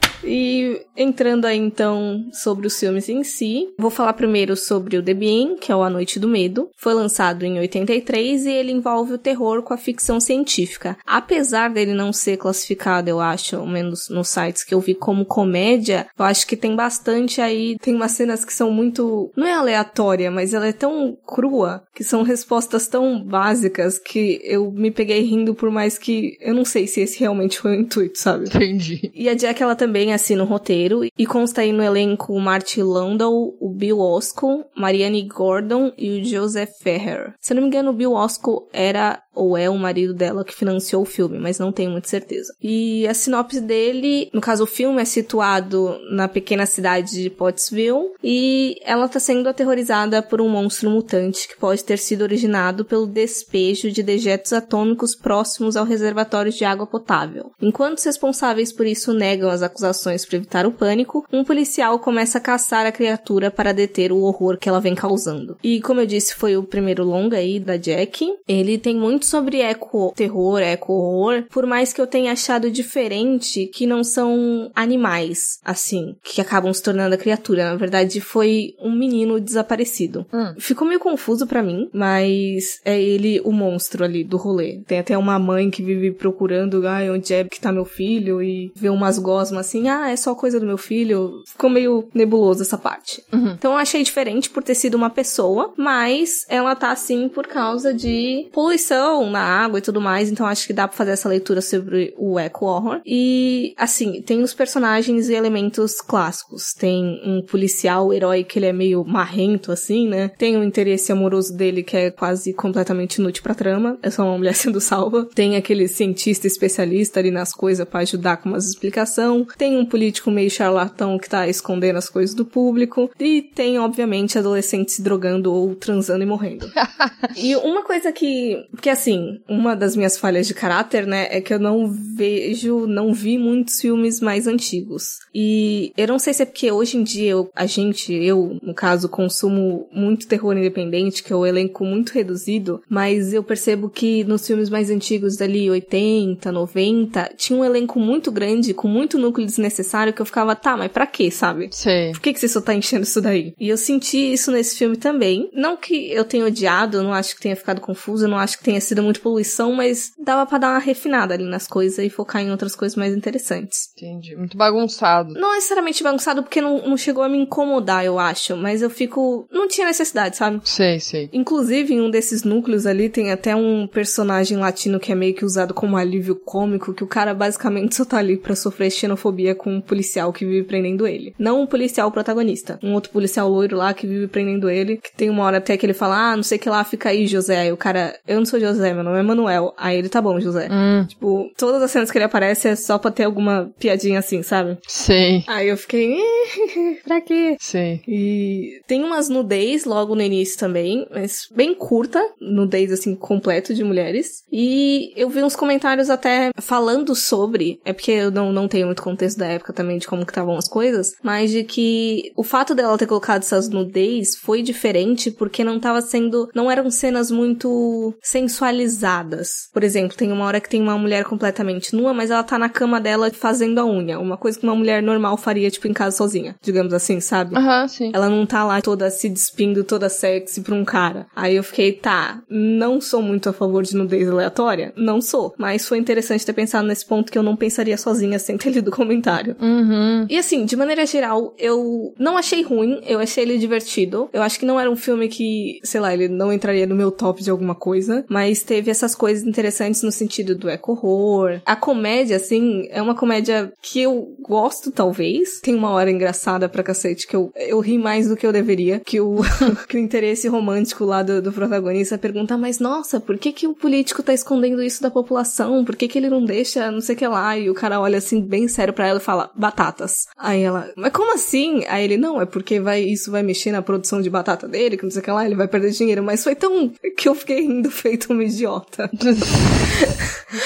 E 0.23 0.81
entrando 0.95 1.45
aí 1.45 1.57
então 1.57 2.25
sobre 2.31 2.67
os 2.67 2.79
filmes 2.79 3.09
em 3.09 3.23
si, 3.23 3.67
vou 3.77 3.89
falar 3.89 4.13
primeiro 4.13 4.55
sobre 4.55 4.97
o 4.97 5.03
The 5.03 5.13
Being, 5.13 5.55
que 5.55 5.71
é 5.71 5.75
o 5.75 5.83
A 5.83 5.89
Noite 5.89 6.19
do 6.19 6.27
Medo. 6.27 6.69
Foi 6.77 6.93
lançado 6.93 7.43
em 7.43 7.59
83 7.59 8.45
e 8.45 8.51
ele 8.51 8.71
envolve 8.71 9.13
o 9.13 9.17
terror 9.17 9.63
com 9.63 9.73
a 9.73 9.77
ficção 9.77 10.19
científica. 10.19 10.97
Apesar 11.05 11.69
dele 11.69 11.93
não 11.93 12.13
ser 12.13 12.37
classificado, 12.37 13.09
eu 13.09 13.19
acho, 13.19 13.55
ao 13.55 13.67
menos 13.67 14.09
nos 14.09 14.29
sites 14.29 14.63
que 14.63 14.73
eu 14.73 14.79
vi 14.79 14.93
como 14.93 15.25
comédia, 15.25 16.07
eu 16.17 16.25
acho 16.25 16.45
que 16.47 16.55
tem 16.55 16.75
bastante 16.75 17.41
aí, 17.41 17.77
tem 17.81 17.95
umas 17.95 18.11
cenas 18.11 18.45
que 18.45 18.53
são 18.53 18.71
muito, 18.71 19.31
não 19.35 19.47
é 19.47 19.53
aleatória, 19.53 20.29
mas 20.29 20.53
ela 20.53 20.67
é 20.67 20.73
tão 20.73 21.17
crua, 21.25 21.83
que 21.93 22.03
são 22.03 22.23
respostas 22.23 22.87
tão 22.87 23.23
básicas 23.23 23.97
que 23.97 24.39
eu 24.43 24.71
me 24.71 24.91
peguei 24.91 25.21
rindo 25.21 25.55
por 25.55 25.71
mais 25.71 25.97
que 25.97 26.37
eu 26.39 26.53
não 26.53 26.65
sei 26.65 26.87
se 26.87 27.01
esse 27.01 27.19
realmente 27.19 27.59
foi 27.59 27.71
o 27.71 27.79
intuito, 27.79 28.17
sabe? 28.17 28.45
Entendi. 28.45 29.11
E 29.13 29.29
a 29.29 29.33
Jack 29.33 29.61
ela 29.61 29.75
também 29.75 30.10
assina 30.13 30.43
o 30.43 30.47
roteiro 30.47 31.01
e 31.17 31.25
consta 31.25 31.61
aí 31.61 31.71
no 31.71 31.83
elenco 31.83 32.33
o 32.33 32.39
Martin 32.39 32.81
Landau, 32.81 33.55
o 33.59 33.69
Bill 33.69 33.99
Osco, 33.99 34.65
Marianne 34.75 35.21
Gordon 35.27 35.91
e 35.97 36.21
o 36.21 36.25
Joseph 36.25 36.71
Ferrer. 36.81 37.33
Se 37.39 37.53
eu 37.53 37.55
não 37.55 37.63
me 37.63 37.67
engano, 37.67 37.91
o 37.91 37.93
Bill 37.93 38.13
Osco 38.13 38.67
era 38.73 39.21
ou 39.33 39.57
é 39.57 39.69
o 39.69 39.77
marido 39.77 40.13
dela 40.13 40.43
que 40.43 40.53
financiou 40.53 41.03
o 41.03 41.05
filme, 41.05 41.39
mas 41.39 41.57
não 41.57 41.71
tenho 41.71 41.91
muita 41.91 42.07
certeza. 42.07 42.53
E 42.61 43.07
a 43.07 43.13
sinopse 43.13 43.61
dele, 43.61 44.29
no 44.33 44.41
caso 44.41 44.63
o 44.63 44.67
filme 44.67 45.01
é 45.01 45.05
situado 45.05 45.97
na 46.11 46.27
pequena 46.27 46.65
cidade 46.65 47.11
de 47.11 47.29
Pottsville 47.29 48.11
e 48.23 48.75
ela 48.83 49.05
está 49.05 49.19
sendo 49.19 49.47
aterrorizada 49.47 50.21
por 50.21 50.41
um 50.41 50.49
monstro 50.49 50.89
mutante 50.89 51.47
que 51.47 51.57
pode 51.57 51.83
ter 51.83 51.97
sido 51.97 52.23
originado 52.23 52.83
pelo 52.83 53.07
despejo 53.07 53.89
de 53.89 54.03
dejetos 54.03 54.53
atômicos 54.53 55.15
próximos 55.15 55.77
ao 55.77 55.85
reservatório 55.85 56.51
de 56.51 56.65
água 56.65 56.85
potável. 56.85 57.51
Enquanto 57.61 57.99
os 57.99 58.03
responsáveis 58.03 58.73
por 58.73 58.85
isso 58.85 59.13
negam 59.13 59.49
as 59.49 59.61
acusações 59.61 60.00
para 60.03 60.37
evitar 60.37 60.65
o 60.65 60.71
pânico, 60.71 61.25
um 61.31 61.43
policial 61.43 61.99
começa 61.99 62.37
a 62.37 62.41
caçar 62.41 62.85
a 62.85 62.91
criatura 62.91 63.51
para 63.51 63.71
deter 63.71 64.11
o 64.11 64.21
horror 64.21 64.57
que 64.57 64.67
ela 64.67 64.81
vem 64.81 64.95
causando. 64.95 65.57
E 65.63 65.79
como 65.81 66.01
eu 66.01 66.05
disse, 66.05 66.35
foi 66.35 66.57
o 66.57 66.63
primeiro 66.63 67.03
longa 67.03 67.37
aí 67.37 67.59
da 67.59 67.77
Jack. 67.77 68.27
Ele 68.47 68.77
tem 68.77 68.95
muito 68.95 69.11
muito 69.21 69.25
sobre 69.25 69.59
eco-terror, 69.59 70.59
eco-horror, 70.59 71.43
por 71.51 71.65
mais 71.65 71.91
que 71.91 71.99
eu 71.99 72.07
tenha 72.07 72.31
achado 72.31 72.71
diferente 72.71 73.67
que 73.67 73.85
não 73.85 74.03
são 74.03 74.71
animais, 74.73 75.59
assim, 75.63 76.15
que 76.23 76.39
acabam 76.39 76.73
se 76.73 76.81
tornando 76.81 77.13
a 77.13 77.17
criatura. 77.17 77.69
Na 77.69 77.75
verdade, 77.75 78.21
foi 78.21 78.73
um 78.79 78.91
menino 78.91 79.39
desaparecido. 79.39 80.25
Hum. 80.33 80.53
Ficou 80.57 80.87
meio 80.87 80.99
confuso 80.99 81.45
para 81.45 81.61
mim, 81.61 81.89
mas 81.93 82.79
é 82.85 82.99
ele 82.99 83.41
o 83.41 83.51
monstro 83.51 84.03
ali 84.03 84.23
do 84.23 84.37
rolê. 84.37 84.81
Tem 84.87 84.99
até 84.99 85.17
uma 85.17 85.37
mãe 85.37 85.69
que 85.69 85.83
vive 85.83 86.11
procurando, 86.11 86.87
ah, 86.87 87.01
onde 87.11 87.33
é 87.33 87.43
que 87.43 87.59
tá 87.59 87.71
meu 87.71 87.85
filho, 87.85 88.41
e 88.41 88.71
vê 88.73 88.89
umas 88.89 89.19
gosmas 89.19 89.67
assim, 89.67 89.89
ah, 89.91 90.09
é 90.09 90.15
só 90.15 90.33
coisa 90.35 90.59
do 90.59 90.65
meu 90.65 90.77
filho. 90.77 91.43
Ficou 91.45 91.69
meio 91.69 92.07
nebuloso 92.13 92.61
essa 92.61 92.77
parte. 92.77 93.23
Uhum. 93.31 93.51
Então 93.51 93.73
eu 93.73 93.77
achei 93.77 94.03
diferente 94.03 94.49
por 94.49 94.63
ter 94.63 94.75
sido 94.75 94.95
uma 94.95 95.09
pessoa, 95.09 95.73
mas 95.77 96.45
ela 96.49 96.75
tá 96.75 96.91
assim 96.91 97.29
por 97.29 97.47
causa 97.47 97.93
de 97.93 98.49
poluição 98.51 99.29
na 99.29 99.41
água 99.41 99.79
e 99.79 99.81
tudo 99.81 100.01
mais, 100.01 100.29
então 100.29 100.45
acho 100.45 100.67
que 100.67 100.73
dá 100.73 100.87
pra 100.87 100.97
fazer 100.97 101.11
essa 101.11 101.29
leitura 101.29 101.61
sobre 101.61 102.13
o 102.17 102.39
eco 102.39 102.65
horror. 102.65 103.01
E, 103.05 103.73
assim, 103.77 104.21
tem 104.21 104.41
os 104.41 104.53
personagens 104.53 105.29
e 105.29 105.33
elementos 105.33 106.01
clássicos. 106.01 106.73
Tem 106.73 107.21
um 107.25 107.41
policial 107.41 108.13
herói 108.13 108.43
que 108.43 108.59
ele 108.59 108.65
é 108.67 108.73
meio 108.73 109.03
marrento, 109.03 109.71
assim, 109.71 110.07
né? 110.07 110.29
Tem 110.37 110.57
o 110.57 110.63
interesse 110.63 111.11
amoroso 111.11 111.55
dele 111.55 111.83
que 111.83 111.97
é 111.97 112.11
quase 112.11 112.53
completamente 112.53 113.15
inútil 113.15 113.43
pra 113.43 113.53
trama. 113.53 113.97
É 114.01 114.09
só 114.09 114.23
uma 114.23 114.37
mulher 114.37 114.53
sendo 114.55 114.81
salva. 114.81 115.27
Tem 115.33 115.55
aquele 115.55 115.87
cientista 115.87 116.47
especialista 116.47 117.19
ali 117.19 117.31
nas 117.31 117.53
coisas 117.53 117.87
para 117.87 118.01
ajudar 118.01 118.37
com 118.37 118.49
umas 118.49 118.65
explicação. 118.65 119.45
Tem 119.57 119.70
um 119.77 119.85
político 119.85 120.31
meio 120.31 120.49
charlatão 120.49 121.17
que 121.17 121.29
tá 121.29 121.47
escondendo 121.47 121.97
as 121.97 122.09
coisas 122.09 122.35
do 122.35 122.45
público. 122.45 123.09
E 123.19 123.41
tem, 123.41 123.79
obviamente, 123.79 124.37
adolescentes 124.37 124.95
se 124.95 125.01
drogando 125.01 125.53
ou 125.53 125.75
transando 125.75 126.23
e 126.23 126.25
morrendo. 126.25 126.69
e 127.35 127.55
uma 127.57 127.83
coisa 127.83 128.11
que, 128.11 128.65
que 128.81 128.89
assim, 128.89 129.39
uma 129.47 129.75
das 129.75 129.95
minhas 129.95 130.17
falhas 130.17 130.47
de 130.47 130.53
caráter, 130.53 131.05
né, 131.05 131.27
é 131.29 131.41
que 131.41 131.53
eu 131.53 131.59
não 131.59 131.89
vejo, 131.89 132.85
não 132.87 133.13
vi 133.13 133.37
muitos 133.37 133.79
filmes 133.79 134.19
mais 134.19 134.47
antigos. 134.47 135.19
E 135.33 135.91
eu 135.97 136.07
não 136.07 136.19
sei 136.19 136.33
se 136.33 136.43
é 136.43 136.45
porque 136.45 136.71
hoje 136.71 136.97
em 136.97 137.03
dia 137.03 137.31
eu, 137.31 137.49
a 137.55 137.65
gente, 137.65 138.13
eu, 138.13 138.57
no 138.61 138.73
caso, 138.73 139.09
consumo 139.09 139.87
muito 139.91 140.27
terror 140.27 140.57
independente, 140.57 141.23
que 141.23 141.31
é 141.31 141.35
o 141.35 141.45
elenco 141.45 141.85
muito 141.85 142.11
reduzido, 142.11 142.81
mas 142.89 143.33
eu 143.33 143.43
percebo 143.43 143.89
que 143.89 144.23
nos 144.23 144.45
filmes 144.45 144.69
mais 144.69 144.89
antigos, 144.89 145.37
dali 145.37 145.69
80, 145.69 146.51
90, 146.51 147.33
tinha 147.37 147.57
um 147.57 147.65
elenco 147.65 147.99
muito 147.99 148.31
grande, 148.31 148.73
com 148.73 148.87
muito 148.87 149.17
núcleo 149.17 149.45
desnecessário, 149.61 150.13
que 150.13 150.21
eu 150.21 150.25
ficava, 150.25 150.55
tá, 150.55 150.75
mas 150.75 150.91
pra 150.91 151.05
quê, 151.05 151.29
sabe? 151.29 151.69
Sei. 151.71 152.11
Por 152.11 152.21
que, 152.21 152.33
que 152.33 152.39
você 152.39 152.47
só 152.47 152.59
tá 152.59 152.73
enchendo 152.73 153.03
isso 153.03 153.21
daí? 153.21 153.53
E 153.59 153.69
eu 153.69 153.77
senti 153.77 154.33
isso 154.33 154.51
nesse 154.51 154.77
filme 154.77 154.97
também. 154.97 155.49
Não 155.53 155.77
que 155.77 156.11
eu 156.11 156.25
tenha 156.25 156.45
odiado, 156.45 156.97
eu 156.97 157.03
não 157.03 157.13
acho 157.13 157.35
que 157.35 157.41
tenha 157.41 157.55
ficado 157.55 157.81
confuso, 157.81 158.25
eu 158.25 158.29
não 158.29 158.37
acho 158.37 158.57
que 158.57 158.63
tenha 158.63 158.81
sido 158.81 159.03
muita 159.03 159.19
poluição, 159.19 159.73
mas 159.73 160.11
dava 160.19 160.45
para 160.45 160.57
dar 160.57 160.69
uma 160.71 160.79
refinada 160.79 161.33
ali 161.33 161.43
nas 161.43 161.67
coisas 161.67 161.99
e 161.99 162.09
focar 162.09 162.41
em 162.41 162.51
outras 162.51 162.75
coisas 162.75 162.95
mais 162.95 163.13
interessantes. 163.15 163.89
Entendi. 163.97 164.35
Muito 164.35 164.57
bagunçado. 164.57 165.33
Não 165.33 165.53
necessariamente 165.53 166.03
bagunçado, 166.03 166.43
porque 166.43 166.61
não, 166.61 166.87
não 166.87 166.97
chegou 166.97 167.23
a 167.23 167.29
me 167.29 167.37
incomodar, 167.37 168.03
eu 168.03 168.17
acho, 168.17 168.55
mas 168.57 168.81
eu 168.81 168.89
fico. 168.89 169.47
Não 169.51 169.67
tinha 169.67 169.87
necessidade, 169.87 170.37
sabe? 170.37 170.61
Sei, 170.63 170.99
sei. 170.99 171.29
Inclusive, 171.31 171.93
em 171.93 172.01
um 172.01 172.09
desses 172.09 172.43
núcleos 172.43 172.85
ali 172.85 173.09
tem 173.09 173.31
até 173.31 173.55
um 173.55 173.87
personagem 173.87 174.57
latino 174.57 174.99
que 174.99 175.11
é 175.11 175.15
meio 175.15 175.33
que 175.33 175.45
usado 175.45 175.73
como 175.73 175.97
alívio 175.97 176.35
cômico, 176.35 176.93
que 176.93 177.03
o 177.03 177.07
cara 177.07 177.33
basicamente 177.33 177.95
só 177.95 178.05
tá 178.05 178.17
ali 178.17 178.37
pra 178.37 178.55
sofrer 178.55 178.91
xenofobia 178.91 179.50
com 179.55 179.75
um 179.75 179.81
policial 179.81 180.31
que 180.31 180.45
vive 180.45 180.65
prendendo 180.65 181.07
ele. 181.07 181.33
Não 181.37 181.61
um 181.61 181.67
policial 181.67 182.11
protagonista. 182.11 182.79
Um 182.83 182.93
outro 182.93 183.11
policial 183.11 183.49
loiro 183.49 183.77
lá 183.77 183.93
que 183.93 184.07
vive 184.07 184.27
prendendo 184.27 184.69
ele, 184.69 184.97
que 184.97 185.15
tem 185.15 185.29
uma 185.29 185.43
hora 185.43 185.57
até 185.57 185.77
que 185.77 185.85
ele 185.85 185.93
fala, 185.93 186.31
ah, 186.31 186.35
não 186.35 186.43
sei 186.43 186.57
que 186.57 186.69
lá, 186.69 186.83
fica 186.83 187.09
aí, 187.09 187.27
José. 187.27 187.59
Aí 187.59 187.71
o 187.71 187.77
cara, 187.77 188.17
eu 188.27 188.37
não 188.37 188.45
sou 188.45 188.59
José, 188.59 188.93
meu 188.93 189.03
nome 189.03 189.19
é 189.19 189.23
Manuel. 189.23 189.73
Aí 189.77 189.97
ele, 189.97 190.09
tá 190.09 190.21
bom, 190.21 190.39
José. 190.39 190.67
Hum. 190.71 191.05
Tipo, 191.07 191.51
todas 191.57 191.81
as 191.81 191.91
cenas 191.91 192.11
que 192.11 192.17
ele 192.17 192.25
aparece 192.25 192.69
é 192.69 192.75
só 192.75 192.97
pra 192.97 193.11
ter 193.11 193.23
alguma 193.23 193.71
piadinha 193.79 194.19
assim, 194.19 194.41
sabe? 194.43 194.77
Sei. 194.87 195.43
Aí 195.47 195.67
eu 195.67 195.77
fiquei, 195.77 196.17
pra 197.03 197.21
quê? 197.21 197.55
Sei. 197.59 198.01
E 198.07 198.81
tem 198.87 199.03
umas 199.03 199.29
nudez 199.29 199.85
logo 199.85 200.15
no 200.15 200.21
início 200.21 200.57
também, 200.57 201.07
mas 201.11 201.47
bem 201.53 201.73
curta, 201.73 202.21
nudez 202.39 202.91
assim, 202.91 203.15
completo 203.15 203.73
de 203.73 203.83
mulheres. 203.83 204.43
E 204.51 205.13
eu 205.15 205.29
vi 205.29 205.43
uns 205.43 205.55
comentários 205.55 206.09
até 206.09 206.51
falando 206.59 207.15
sobre, 207.15 207.79
é 207.85 207.93
porque 207.93 208.11
eu 208.11 208.31
não, 208.31 208.51
não 208.51 208.67
tenho 208.67 208.85
muito 208.85 209.03
contexto 209.03 209.37
da 209.41 209.47
época 209.47 209.73
também 209.73 209.97
de 209.97 210.07
como 210.07 210.25
que 210.25 210.31
estavam 210.31 210.57
as 210.57 210.67
coisas, 210.67 211.13
mas 211.21 211.51
de 211.51 211.63
que 211.63 212.31
o 212.35 212.43
fato 212.43 212.73
dela 212.73 212.97
ter 212.97 213.07
colocado 213.07 213.41
essas 213.41 213.67
nudez 213.69 214.35
foi 214.37 214.61
diferente 214.61 215.31
porque 215.31 215.63
não 215.63 215.79
tava 215.79 216.01
sendo, 216.01 216.49
não 216.55 216.69
eram 216.69 216.89
cenas 216.89 217.29
muito 217.29 218.13
sensualizadas. 218.21 219.69
Por 219.73 219.83
exemplo, 219.83 220.15
tem 220.15 220.31
uma 220.31 220.45
hora 220.45 220.61
que 220.61 220.69
tem 220.69 220.81
uma 220.81 220.97
mulher 220.97 221.23
completamente 221.25 221.95
nua, 221.95 222.13
mas 222.13 222.31
ela 222.31 222.43
tá 222.43 222.57
na 222.57 222.69
cama 222.69 223.01
dela 223.01 223.31
fazendo 223.31 223.79
a 223.79 223.85
unha, 223.85 224.19
uma 224.19 224.37
coisa 224.37 224.59
que 224.59 224.65
uma 224.65 224.75
mulher 224.75 225.01
normal 225.01 225.37
faria 225.37 225.69
tipo 225.69 225.87
em 225.87 225.93
casa 225.93 226.15
sozinha, 226.15 226.55
digamos 226.61 226.93
assim, 226.93 227.19
sabe? 227.19 227.55
Aham, 227.55 227.81
uhum, 227.81 227.87
sim. 227.87 228.11
Ela 228.13 228.29
não 228.29 228.45
tá 228.45 228.63
lá 228.63 228.81
toda 228.81 229.09
se 229.09 229.27
despindo, 229.27 229.83
toda 229.83 230.09
sexy 230.09 230.61
pra 230.61 230.75
um 230.75 230.85
cara. 230.85 231.25
Aí 231.35 231.55
eu 231.55 231.63
fiquei, 231.63 231.93
tá, 231.93 232.41
não 232.49 233.01
sou 233.01 233.21
muito 233.21 233.49
a 233.49 233.53
favor 233.53 233.83
de 233.83 233.95
nudez 233.95 234.29
aleatória? 234.29 234.93
Não 234.95 235.21
sou. 235.21 235.53
Mas 235.57 235.87
foi 235.87 235.97
interessante 235.97 236.45
ter 236.45 236.53
pensado 236.53 236.87
nesse 236.87 237.05
ponto 237.05 237.31
que 237.31 237.37
eu 237.37 237.43
não 237.43 237.55
pensaria 237.55 237.97
sozinha 237.97 238.37
sem 238.37 238.57
ter 238.57 238.69
lido 238.71 238.89
o 238.89 238.95
comentário. 238.95 239.30
Uhum. 239.59 240.25
E 240.29 240.37
assim, 240.37 240.65
de 240.65 240.75
maneira 240.75 241.05
geral, 241.05 241.53
eu 241.57 242.13
não 242.17 242.37
achei 242.37 242.61
ruim, 242.61 243.01
eu 243.05 243.19
achei 243.19 243.43
ele 243.43 243.57
divertido. 243.57 244.29
Eu 244.33 244.41
acho 244.41 244.59
que 244.59 244.65
não 244.65 244.79
era 244.79 244.89
um 244.89 244.95
filme 244.95 245.27
que, 245.27 245.79
sei 245.83 246.01
lá, 246.01 246.13
ele 246.13 246.27
não 246.27 246.51
entraria 246.51 246.85
no 246.85 246.95
meu 246.95 247.11
top 247.11 247.43
de 247.43 247.49
alguma 247.49 247.75
coisa, 247.75 248.25
mas 248.29 248.63
teve 248.63 248.91
essas 248.91 249.15
coisas 249.15 249.45
interessantes 249.45 250.03
no 250.03 250.11
sentido 250.11 250.55
do 250.55 250.69
eco-horror. 250.69 251.61
A 251.65 251.75
comédia, 251.75 252.37
assim, 252.37 252.87
é 252.89 253.01
uma 253.01 253.15
comédia 253.15 253.71
que 253.81 254.01
eu 254.01 254.35
gosto, 254.41 254.91
talvez. 254.91 255.59
Tem 255.61 255.75
uma 255.75 255.91
hora 255.91 256.11
engraçada 256.11 256.67
pra 256.69 256.83
cacete 256.83 257.27
que 257.27 257.35
eu, 257.35 257.51
eu 257.55 257.79
ri 257.79 257.97
mais 257.97 258.27
do 258.27 258.35
que 258.35 258.45
eu 258.45 258.51
deveria, 258.51 258.99
que 258.99 259.19
o, 259.19 259.41
que 259.87 259.97
o 259.97 259.99
interesse 259.99 260.47
romântico 260.47 261.05
lá 261.05 261.23
do, 261.23 261.41
do 261.41 261.51
protagonista 261.51 262.17
pergunta, 262.17 262.57
mas 262.57 262.79
nossa, 262.79 263.19
por 263.19 263.37
que 263.37 263.51
que 263.51 263.67
o 263.67 263.73
político 263.73 264.23
tá 264.23 264.33
escondendo 264.33 264.81
isso 264.81 265.01
da 265.01 265.09
população? 265.09 265.83
Por 265.85 265.95
que 265.95 266.07
que 266.07 266.17
ele 266.17 266.29
não 266.29 266.43
deixa 266.43 266.91
não 266.91 267.01
sei 267.01 267.15
o 267.15 267.17
que 267.17 267.27
lá? 267.27 267.57
E 267.57 267.69
o 267.69 267.73
cara 267.73 267.99
olha 267.99 268.17
assim 268.17 268.41
bem 268.41 268.67
sério 268.67 268.93
para 268.93 269.07
ela 269.07 269.19
fala, 269.21 269.51
batatas. 269.55 270.27
Aí 270.37 270.61
ela, 270.61 270.91
mas 270.95 271.11
como 271.11 271.33
assim? 271.33 271.83
Aí 271.87 272.03
ele, 272.03 272.17
não, 272.17 272.41
é 272.41 272.45
porque 272.45 272.79
vai, 272.79 273.01
isso 273.01 273.31
vai 273.31 273.43
mexer 273.43 273.71
na 273.71 273.81
produção 273.81 274.21
de 274.21 274.29
batata 274.29 274.67
dele, 274.67 274.97
que 274.97 275.03
não 275.03 275.11
sei 275.11 275.21
o 275.21 275.23
que 275.23 275.31
lá, 275.31 275.45
ele 275.45 275.55
vai 275.55 275.67
perder 275.67 275.91
dinheiro. 275.91 276.23
Mas 276.23 276.43
foi 276.43 276.55
tão 276.55 276.91
que 277.17 277.29
eu 277.29 277.35
fiquei 277.35 277.61
rindo 277.61 277.89
feito 277.91 278.33
uma 278.33 278.43
idiota. 278.43 279.09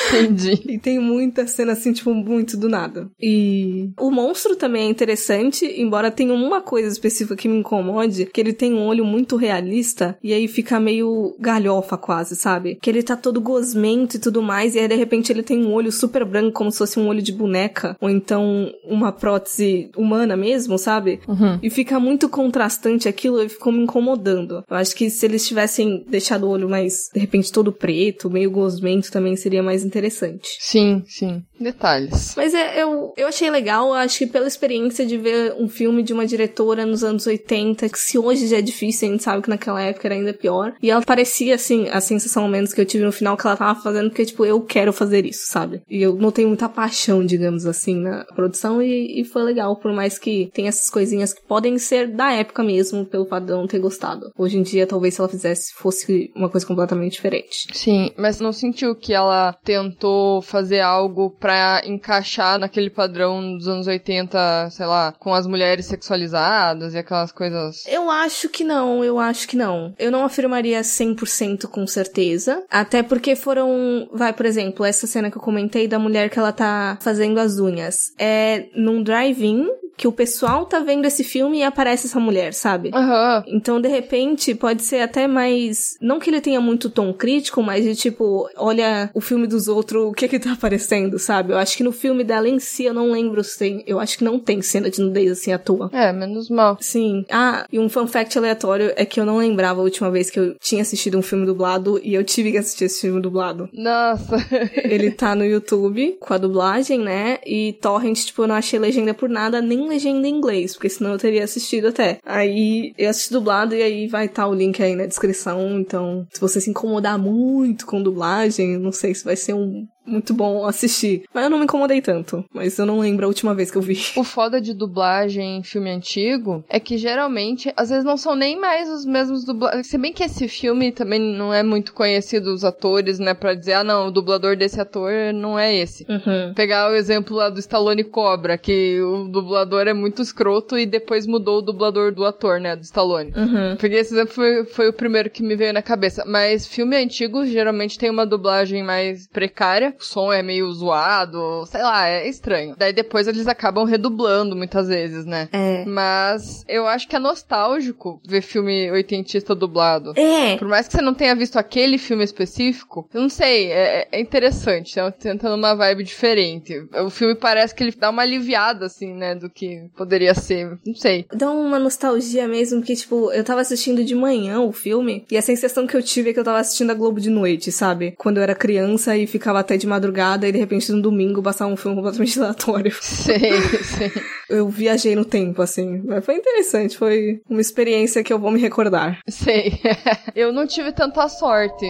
Entendi. 0.08 0.62
E 0.68 0.80
tem 0.80 1.00
muita 1.00 1.48
cena 1.48 1.74
assim, 1.74 1.94
tipo, 1.94 2.14
muito 2.14 2.58
do 2.58 2.68
nada. 2.70 3.10
E 3.22 3.92
o 4.00 4.10
monstro 4.10 4.56
também 4.56 4.88
é 4.88 4.90
interessante, 4.90 5.66
embora 5.80 6.12
tenha 6.12 6.34
uma 6.34 6.62
coisa 6.62 6.88
específica 6.88 7.36
que 7.36 7.48
me 7.48 7.58
incomode, 7.58 8.26
que 8.26 8.42
ele 8.42 8.54
tem 8.54 8.74
um 8.74 8.86
olho 8.86 9.06
muito 9.06 9.36
realista 9.36 10.18
e 10.24 10.34
aí 10.34 10.48
fica 10.48 10.80
meio 10.80 11.36
galhofa 11.40 11.98
quase, 11.98 12.36
sabe? 12.36 12.78
Que 12.82 12.90
ele 12.90 13.04
tá 13.04 13.16
todo 13.16 13.42
gosmento 13.42 14.18
e 14.18 14.20
tudo 14.20 14.42
mais, 14.42 14.76
e 14.76 14.80
aí 14.80 14.88
de 14.88 14.96
repente 14.96 15.32
ele 15.32 15.44
tem 15.44 15.64
um 15.64 15.74
olho 15.74 15.92
super 15.92 16.26
branco, 16.26 16.54
como 16.54 16.72
se 16.72 16.78
fosse 16.78 17.00
um 17.00 17.08
olho 17.08 17.22
de 17.22 17.32
boneca, 17.32 17.96
ou 18.00 18.10
então 18.10 18.45
uma 18.84 19.12
prótese 19.12 19.90
humana 19.96 20.36
mesmo, 20.36 20.78
sabe? 20.78 21.20
Uhum. 21.28 21.60
E 21.62 21.70
fica 21.70 22.00
muito 22.00 22.30
contrastante 22.30 23.08
aquilo 23.08 23.42
e 23.42 23.50
ficou 23.50 23.72
me 23.72 23.84
incomodando. 23.84 24.64
Eu 24.70 24.78
acho 24.78 24.96
que 24.96 25.10
se 25.10 25.26
eles 25.26 25.48
tivessem 25.48 26.06
deixado 26.08 26.46
o 26.46 26.50
olho 26.50 26.70
mais, 26.70 27.10
de 27.14 27.20
repente, 27.20 27.52
todo 27.52 27.72
preto, 27.72 28.30
meio 28.30 28.52
gosmento, 28.52 29.12
também 29.12 29.36
seria 29.36 29.64
mais 29.64 29.84
interessante. 29.84 30.48
Sim, 30.60 31.04
sim. 31.08 31.44
Detalhes. 31.60 32.34
Mas 32.36 32.54
é, 32.54 32.82
eu, 32.82 33.14
eu 33.16 33.28
achei 33.28 33.50
legal, 33.50 33.94
acho 33.94 34.20
que 34.20 34.28
pela 34.28 34.48
experiência 34.48 35.06
de 35.06 35.18
ver 35.18 35.54
um 35.58 35.68
filme 35.68 36.04
de 36.04 36.14
uma 36.14 36.26
diretora 36.26 36.86
nos 36.86 37.04
anos 37.04 37.26
80, 37.26 37.90
que 37.90 37.98
se 37.98 38.18
hoje 38.18 38.48
já 38.48 38.58
é 38.58 38.62
difícil, 38.62 39.08
a 39.08 39.12
gente 39.12 39.24
sabe 39.24 39.42
que 39.42 39.50
naquela 39.50 39.82
época 39.82 40.08
era 40.08 40.16
ainda 40.16 40.34
pior. 40.34 40.74
E 40.82 40.90
ela 40.90 41.02
parecia, 41.02 41.56
assim, 41.56 41.88
a 41.90 42.02
sensação 42.02 42.44
ao 42.44 42.50
menos 42.50 42.74
que 42.74 42.82
eu 42.82 42.86
tive 42.86 43.04
no 43.04 43.12
final 43.12 43.38
que 43.38 43.46
ela 43.46 43.56
tava 43.56 43.80
fazendo, 43.80 44.10
porque, 44.10 44.26
tipo, 44.26 44.46
eu 44.46 44.62
quero 44.62 44.92
fazer 44.92 45.26
isso, 45.26 45.48
sabe? 45.48 45.82
E 45.90 46.02
eu 46.02 46.16
notei 46.16 46.46
muita 46.46 46.68
paixão, 46.68 47.26
digamos 47.26 47.66
assim, 47.66 47.96
na 47.96 48.26
produção 48.36 48.82
e, 48.82 49.22
e 49.22 49.24
foi 49.24 49.44
legal, 49.44 49.76
por 49.78 49.92
mais 49.94 50.20
que 50.20 50.50
tenha 50.54 50.70
essas 50.70 50.90
coisinhas 50.90 51.34
que 51.34 51.42
podem 51.42 51.78
ser 51.78 52.08
da 52.08 52.32
época 52.32 52.64
mesmo, 52.64 53.06
pelo 53.06 53.26
fato 53.26 53.46
de 53.46 53.52
eu 53.52 53.58
não 53.58 53.68
ter 53.68 53.80
gostado. 53.80 54.32
Hoje 54.38 54.58
em 54.58 54.64
dia, 54.64 54.86
talvez 54.86 55.14
se 55.14 55.22
ela 55.22 55.30
fizesse, 55.30 55.74
fosse 55.74 56.32
uma 56.36 56.50
coisa 56.50 56.66
completamente 56.66 57.14
diferente. 57.14 57.68
Sim, 57.74 58.12
mas 58.18 58.40
não 58.40 58.52
sentiu 58.52 58.96
que 58.96 59.14
ela 59.14 59.54
tentou 59.64 60.42
fazer 60.42 60.82
algo 60.82 61.32
pra 61.32 61.82
encaixar 61.86 62.60
naquele 62.60 62.90
padrão 62.90 63.58
dos 63.58 63.68
anos 63.68 63.88
80, 63.88 64.70
sei 64.72 64.86
lá, 64.86 65.14
com 65.14 65.34
as 65.34 65.48
mulheres 65.48 65.86
sexualizadas 65.86 66.94
e 66.94 66.98
aquelas 66.98 67.32
coisas. 67.32 67.86
Eu 67.88 68.10
acho 68.10 68.50
que 68.50 68.64
não, 68.64 69.04
eu 69.04 69.20
acho 69.20 69.48
que 69.48 69.56
não. 69.56 69.94
Eu 69.98 70.12
não 70.12 70.24
afirmaria 70.24 70.82
100% 70.82 71.68
com 71.68 71.88
certeza, 71.88 72.64
até 72.70 73.02
porque 73.02 73.36
foram, 73.36 74.10
vai, 74.14 74.34
por 74.34 74.46
exemplo, 74.46 74.86
essa 74.86 75.08
cena 75.08 75.32
que 75.32 75.38
eu 75.38 75.42
comentei 75.42 75.88
da 75.88 76.00
mulher 76.00 76.30
que 76.30 76.40
ela 76.40 76.52
tá 76.52 76.98
fazendo 77.02 77.40
as 77.40 77.60
unhas. 77.60 78.14
É 78.28 78.70
num 78.74 79.04
drive-in 79.04 79.70
que 79.98 80.08
o 80.08 80.12
pessoal 80.12 80.66
tá 80.66 80.80
vendo 80.80 81.06
esse 81.06 81.24
filme 81.24 81.60
e 81.60 81.64
aparece 81.64 82.08
essa 82.08 82.20
mulher, 82.20 82.54
sabe? 82.54 82.92
Aham. 82.94 83.44
Então, 83.48 83.80
de 83.80 83.88
repente, 83.88 84.54
pode 84.54 84.84
ser 84.84 85.02
até 85.02 85.28
mais. 85.28 85.98
Não 86.02 86.20
que 86.20 86.30
ele 86.30 86.42
tenha 86.42 86.60
muito 86.60 86.90
tom 86.90 87.14
crítico, 87.14 87.62
mas 87.64 87.84
de 87.84 87.96
tipo, 87.96 88.50
olha 88.58 89.10
o 89.14 89.22
filme 89.22 89.48
dos 89.48 89.68
outros, 89.68 90.06
o 90.06 90.12
que 90.12 90.28
que 90.28 90.40
tá 90.40 90.54
aparecendo, 90.54 91.18
sabe? 91.18 91.54
Eu 91.54 91.58
acho 91.58 91.78
que 91.78 91.84
no 91.84 91.92
filme 91.92 92.24
dela 92.24 92.48
em 92.48 92.60
si, 92.60 92.86
eu 92.86 92.94
não 92.94 93.12
lembro 93.12 93.44
se 93.44 93.58
tem. 93.58 93.84
Eu 93.88 94.00
acho 94.00 94.18
que 94.18 94.24
não 94.24 94.40
tem 94.40 94.62
cena 94.62 94.90
de 94.90 95.02
nudez 95.02 95.32
assim 95.32 95.52
à 95.52 95.58
toa. 95.58 95.90
É, 95.94 96.12
menos 96.12 96.50
mal. 96.50 96.78
Sim. 96.82 97.26
Ah, 97.32 97.66
e 97.72 97.80
um 97.80 97.90
fun 97.90 98.08
fact 98.08 98.38
aleatório 98.38 98.92
é 98.96 99.06
que 99.06 99.20
eu 99.20 99.26
não 99.26 99.38
lembrava 99.38 99.80
a 99.80 99.84
última 99.84 100.12
vez 100.12 100.30
que 100.30 100.40
eu 100.40 100.56
tinha 100.60 100.82
assistido 100.82 101.18
um 101.18 101.22
filme 101.22 101.46
dublado 101.46 102.00
e 102.04 102.14
eu 102.14 102.24
tive 102.24 102.52
que 102.52 102.58
assistir 102.58 102.86
esse 102.86 103.02
filme 103.02 103.22
dublado. 103.22 103.70
Nossa. 103.74 104.38
Ele 104.84 105.12
tá 105.12 105.36
no 105.36 105.46
YouTube 105.46 106.18
com 106.20 106.34
a 106.34 106.38
dublagem, 106.38 107.00
né? 107.00 107.40
E 107.46 107.74
Torrent, 107.82 108.26
tipo, 108.26 108.44
eu 108.44 108.48
não 108.48 108.56
achei 108.56 108.80
legenda 108.80 109.14
por 109.14 109.30
nada, 109.30 109.62
nem 109.62 109.85
legenda 109.88 110.28
em 110.28 110.36
inglês, 110.36 110.74
porque 110.74 110.90
senão 110.90 111.14
eu 111.14 111.18
teria 111.18 111.44
assistido 111.44 111.88
até. 111.88 112.20
Aí 112.26 112.94
eu 112.98 113.10
assisti 113.10 113.32
dublado 113.32 113.76
e 113.76 113.82
aí 113.82 114.08
vai 114.08 114.26
estar 114.26 114.44
tá 114.44 114.48
o 114.48 114.54
link 114.54 114.82
aí 114.82 114.96
na 114.96 115.06
descrição. 115.06 115.80
Então, 115.80 116.28
se 116.32 116.40
você 116.40 116.60
se 116.62 116.70
incomodar 116.70 117.18
muito 117.18 117.86
com 117.86 118.02
dublagem, 118.02 118.78
não 118.78 118.92
sei 118.92 119.14
se 119.14 119.24
vai 119.24 119.36
ser 119.36 119.54
um 119.54 119.88
muito 120.06 120.34
bom 120.34 120.66
assistir. 120.66 121.24
Mas 121.34 121.44
eu 121.44 121.50
não 121.50 121.58
me 121.58 121.66
incomodei 121.66 122.02
tanto. 122.02 122.46
Mas 122.54 122.78
eu 122.78 122.86
não 122.86 123.00
lembro 123.00 123.26
a 123.26 123.28
última 123.28 123.54
vez 123.54 123.72
que 123.72 123.78
eu 123.78 123.82
vi. 123.82 123.98
O 124.16 124.24
foda 124.24 124.62
de 124.62 124.74
dublagem 124.74 125.58
em 125.58 125.64
filme 125.64 125.90
antigo 125.90 126.64
é 126.70 126.80
que 126.80 126.98
geralmente, 126.98 127.74
às 127.76 127.90
vezes 127.90 128.06
não 128.06 128.18
são 128.18 128.36
nem 128.36 128.60
mais 128.60 128.90
os 128.90 129.06
mesmos 129.06 129.44
dubladores. 129.44 129.88
Se 129.88 129.98
bem 129.98 130.14
que 130.14 130.24
esse 130.24 130.48
filme 130.48 130.92
também 130.92 131.20
não 131.20 131.54
é 131.54 131.64
muito 131.64 131.94
conhecido 131.94 132.54
os 132.54 132.64
atores, 132.64 133.20
né? 133.20 133.34
Pra 133.34 133.54
dizer, 133.54 133.74
ah, 133.74 133.84
não, 133.84 134.08
o 134.08 134.12
dublador 134.12 134.56
desse 134.56 134.80
ator 134.80 135.12
não 135.34 135.58
é 135.58 135.76
esse. 135.76 136.06
Uhum. 136.08 136.54
Pegar 136.54 136.92
o 136.92 136.96
exemplo 136.96 137.36
lá 137.36 137.50
do 137.50 137.60
Stallone 137.60 138.04
Cobra, 138.04 138.58
que 138.58 139.02
o 139.02 139.28
dublador 139.28 139.88
é 139.88 139.94
muito 139.94 140.22
escroto 140.22 140.78
e 140.78 140.86
depois 140.86 141.26
mudou 141.26 141.60
o 141.60 141.62
dublador 141.62 142.14
do 142.14 142.26
ator, 142.26 142.60
né? 142.60 142.76
Do 142.76 142.84
Stallone. 142.84 143.34
Uhum. 143.36 143.76
Porque 143.78 143.96
esse 143.96 144.14
exemplo 144.14 144.34
foi, 144.34 144.66
foi 144.66 144.90
o 144.90 144.94
primeiro 144.94 145.30
que 145.30 145.44
me 145.44 145.56
veio 145.56 145.74
na 145.74 145.82
cabeça. 145.82 146.24
Mas 146.26 146.68
filme 146.68 146.96
antigo 146.96 147.46
geralmente 147.46 147.98
tem 147.98 148.10
uma 148.10 148.26
dublagem 148.26 148.84
mais 148.84 149.28
precária 149.28 149.95
o 150.00 150.04
som 150.04 150.32
é 150.32 150.42
meio 150.42 150.72
zoado, 150.72 151.66
sei 151.68 151.82
lá, 151.82 152.08
é 152.08 152.28
estranho. 152.28 152.76
Daí 152.78 152.94
depois 152.94 153.28
eles 153.28 153.48
acabam 153.48 153.86
redublando 153.86 154.56
muitas 154.56 154.88
vezes, 154.88 155.26
né? 155.26 155.50
É. 155.52 155.86
Mas 155.86 156.64
eu 156.68 156.88
acho 156.88 157.08
que 157.08 157.16
é 157.16 157.20
nostálgico 157.20 158.22
ver 158.26 158.42
filme 158.42 158.92
oitentista 158.92 159.56
dublado. 159.56 160.14
É. 160.16 160.58
Por 160.58 160.68
mais 160.68 160.88
que 160.88 160.94
você 160.94 161.02
não 161.02 161.14
tenha 161.14 161.36
visto 161.36 161.58
aquele 161.58 161.98
filme 161.98 162.24
específico, 162.24 163.08
eu 163.14 163.22
não 163.22 163.30
sei, 163.30 163.72
é, 163.72 164.08
é 164.12 164.20
interessante, 164.20 165.00
é 165.00 165.12
tentando 165.12 165.56
uma 165.56 165.76
vibe 165.76 166.04
diferente. 166.04 166.86
O 167.06 167.10
filme 167.10 167.36
parece 167.36 167.74
que 167.74 167.84
ele 167.84 167.94
dá 167.98 168.10
uma 168.10 168.22
aliviada, 168.22 168.86
assim, 168.86 169.14
né, 169.14 169.36
do 169.36 169.50
que 169.50 169.90
poderia 169.96 170.34
ser, 170.34 170.78
não 170.86 170.96
sei. 170.96 171.26
Dá 171.34 171.50
uma 171.52 171.80
nostalgia 171.80 172.48
mesmo, 172.48 172.82
que, 172.82 172.96
tipo, 172.96 173.32
eu 173.32 173.44
tava 173.44 173.62
assistindo 173.62 174.04
de 174.04 174.16
manhã 174.16 174.60
o 174.62 174.72
filme, 174.72 175.26
e 175.30 175.38
a 175.38 175.42
sensação 175.42 175.88
que 175.88 175.96
eu 175.96 176.04
tive 176.04 176.30
é 176.30 176.34
que 176.34 176.40
eu 176.40 176.44
tava 176.44 176.60
assistindo 176.60 176.92
a 176.92 176.96
Globo 176.96 177.20
de 177.20 177.30
noite, 177.30 177.72
sabe? 177.72 178.14
Quando 178.18 178.38
eu 178.38 178.44
era 178.44 178.56
criança 178.56 179.16
e 179.18 179.28
ficava 179.28 179.60
até 179.60 179.78
de 179.78 179.85
madrugada, 179.88 180.48
e 180.48 180.52
de 180.52 180.58
repente 180.58 180.92
no 180.92 181.02
domingo 181.02 181.42
passar 181.42 181.68
um 181.68 181.78
filme 181.78 181.96
completamente 181.96 182.38
aleatório. 182.40 182.94
Sei, 183.02 183.54
sei. 183.84 184.12
Eu 184.50 184.70
viajei 184.70 185.16
no 185.16 185.26
tempo, 185.26 185.62
assim. 185.62 186.02
Mas 186.06 186.26
foi 186.26 186.36
interessante, 186.36 186.98
foi 186.98 187.42
uma 187.50 187.62
experiência 187.62 188.24
que 188.24 188.32
eu 188.32 188.40
vou 188.40 188.52
me 188.52 188.60
recordar. 188.60 189.20
Sei. 189.28 189.80
eu 190.36 190.52
não 190.52 190.68
tive 190.68 190.92
tanta 190.92 191.28
sorte. 191.28 191.86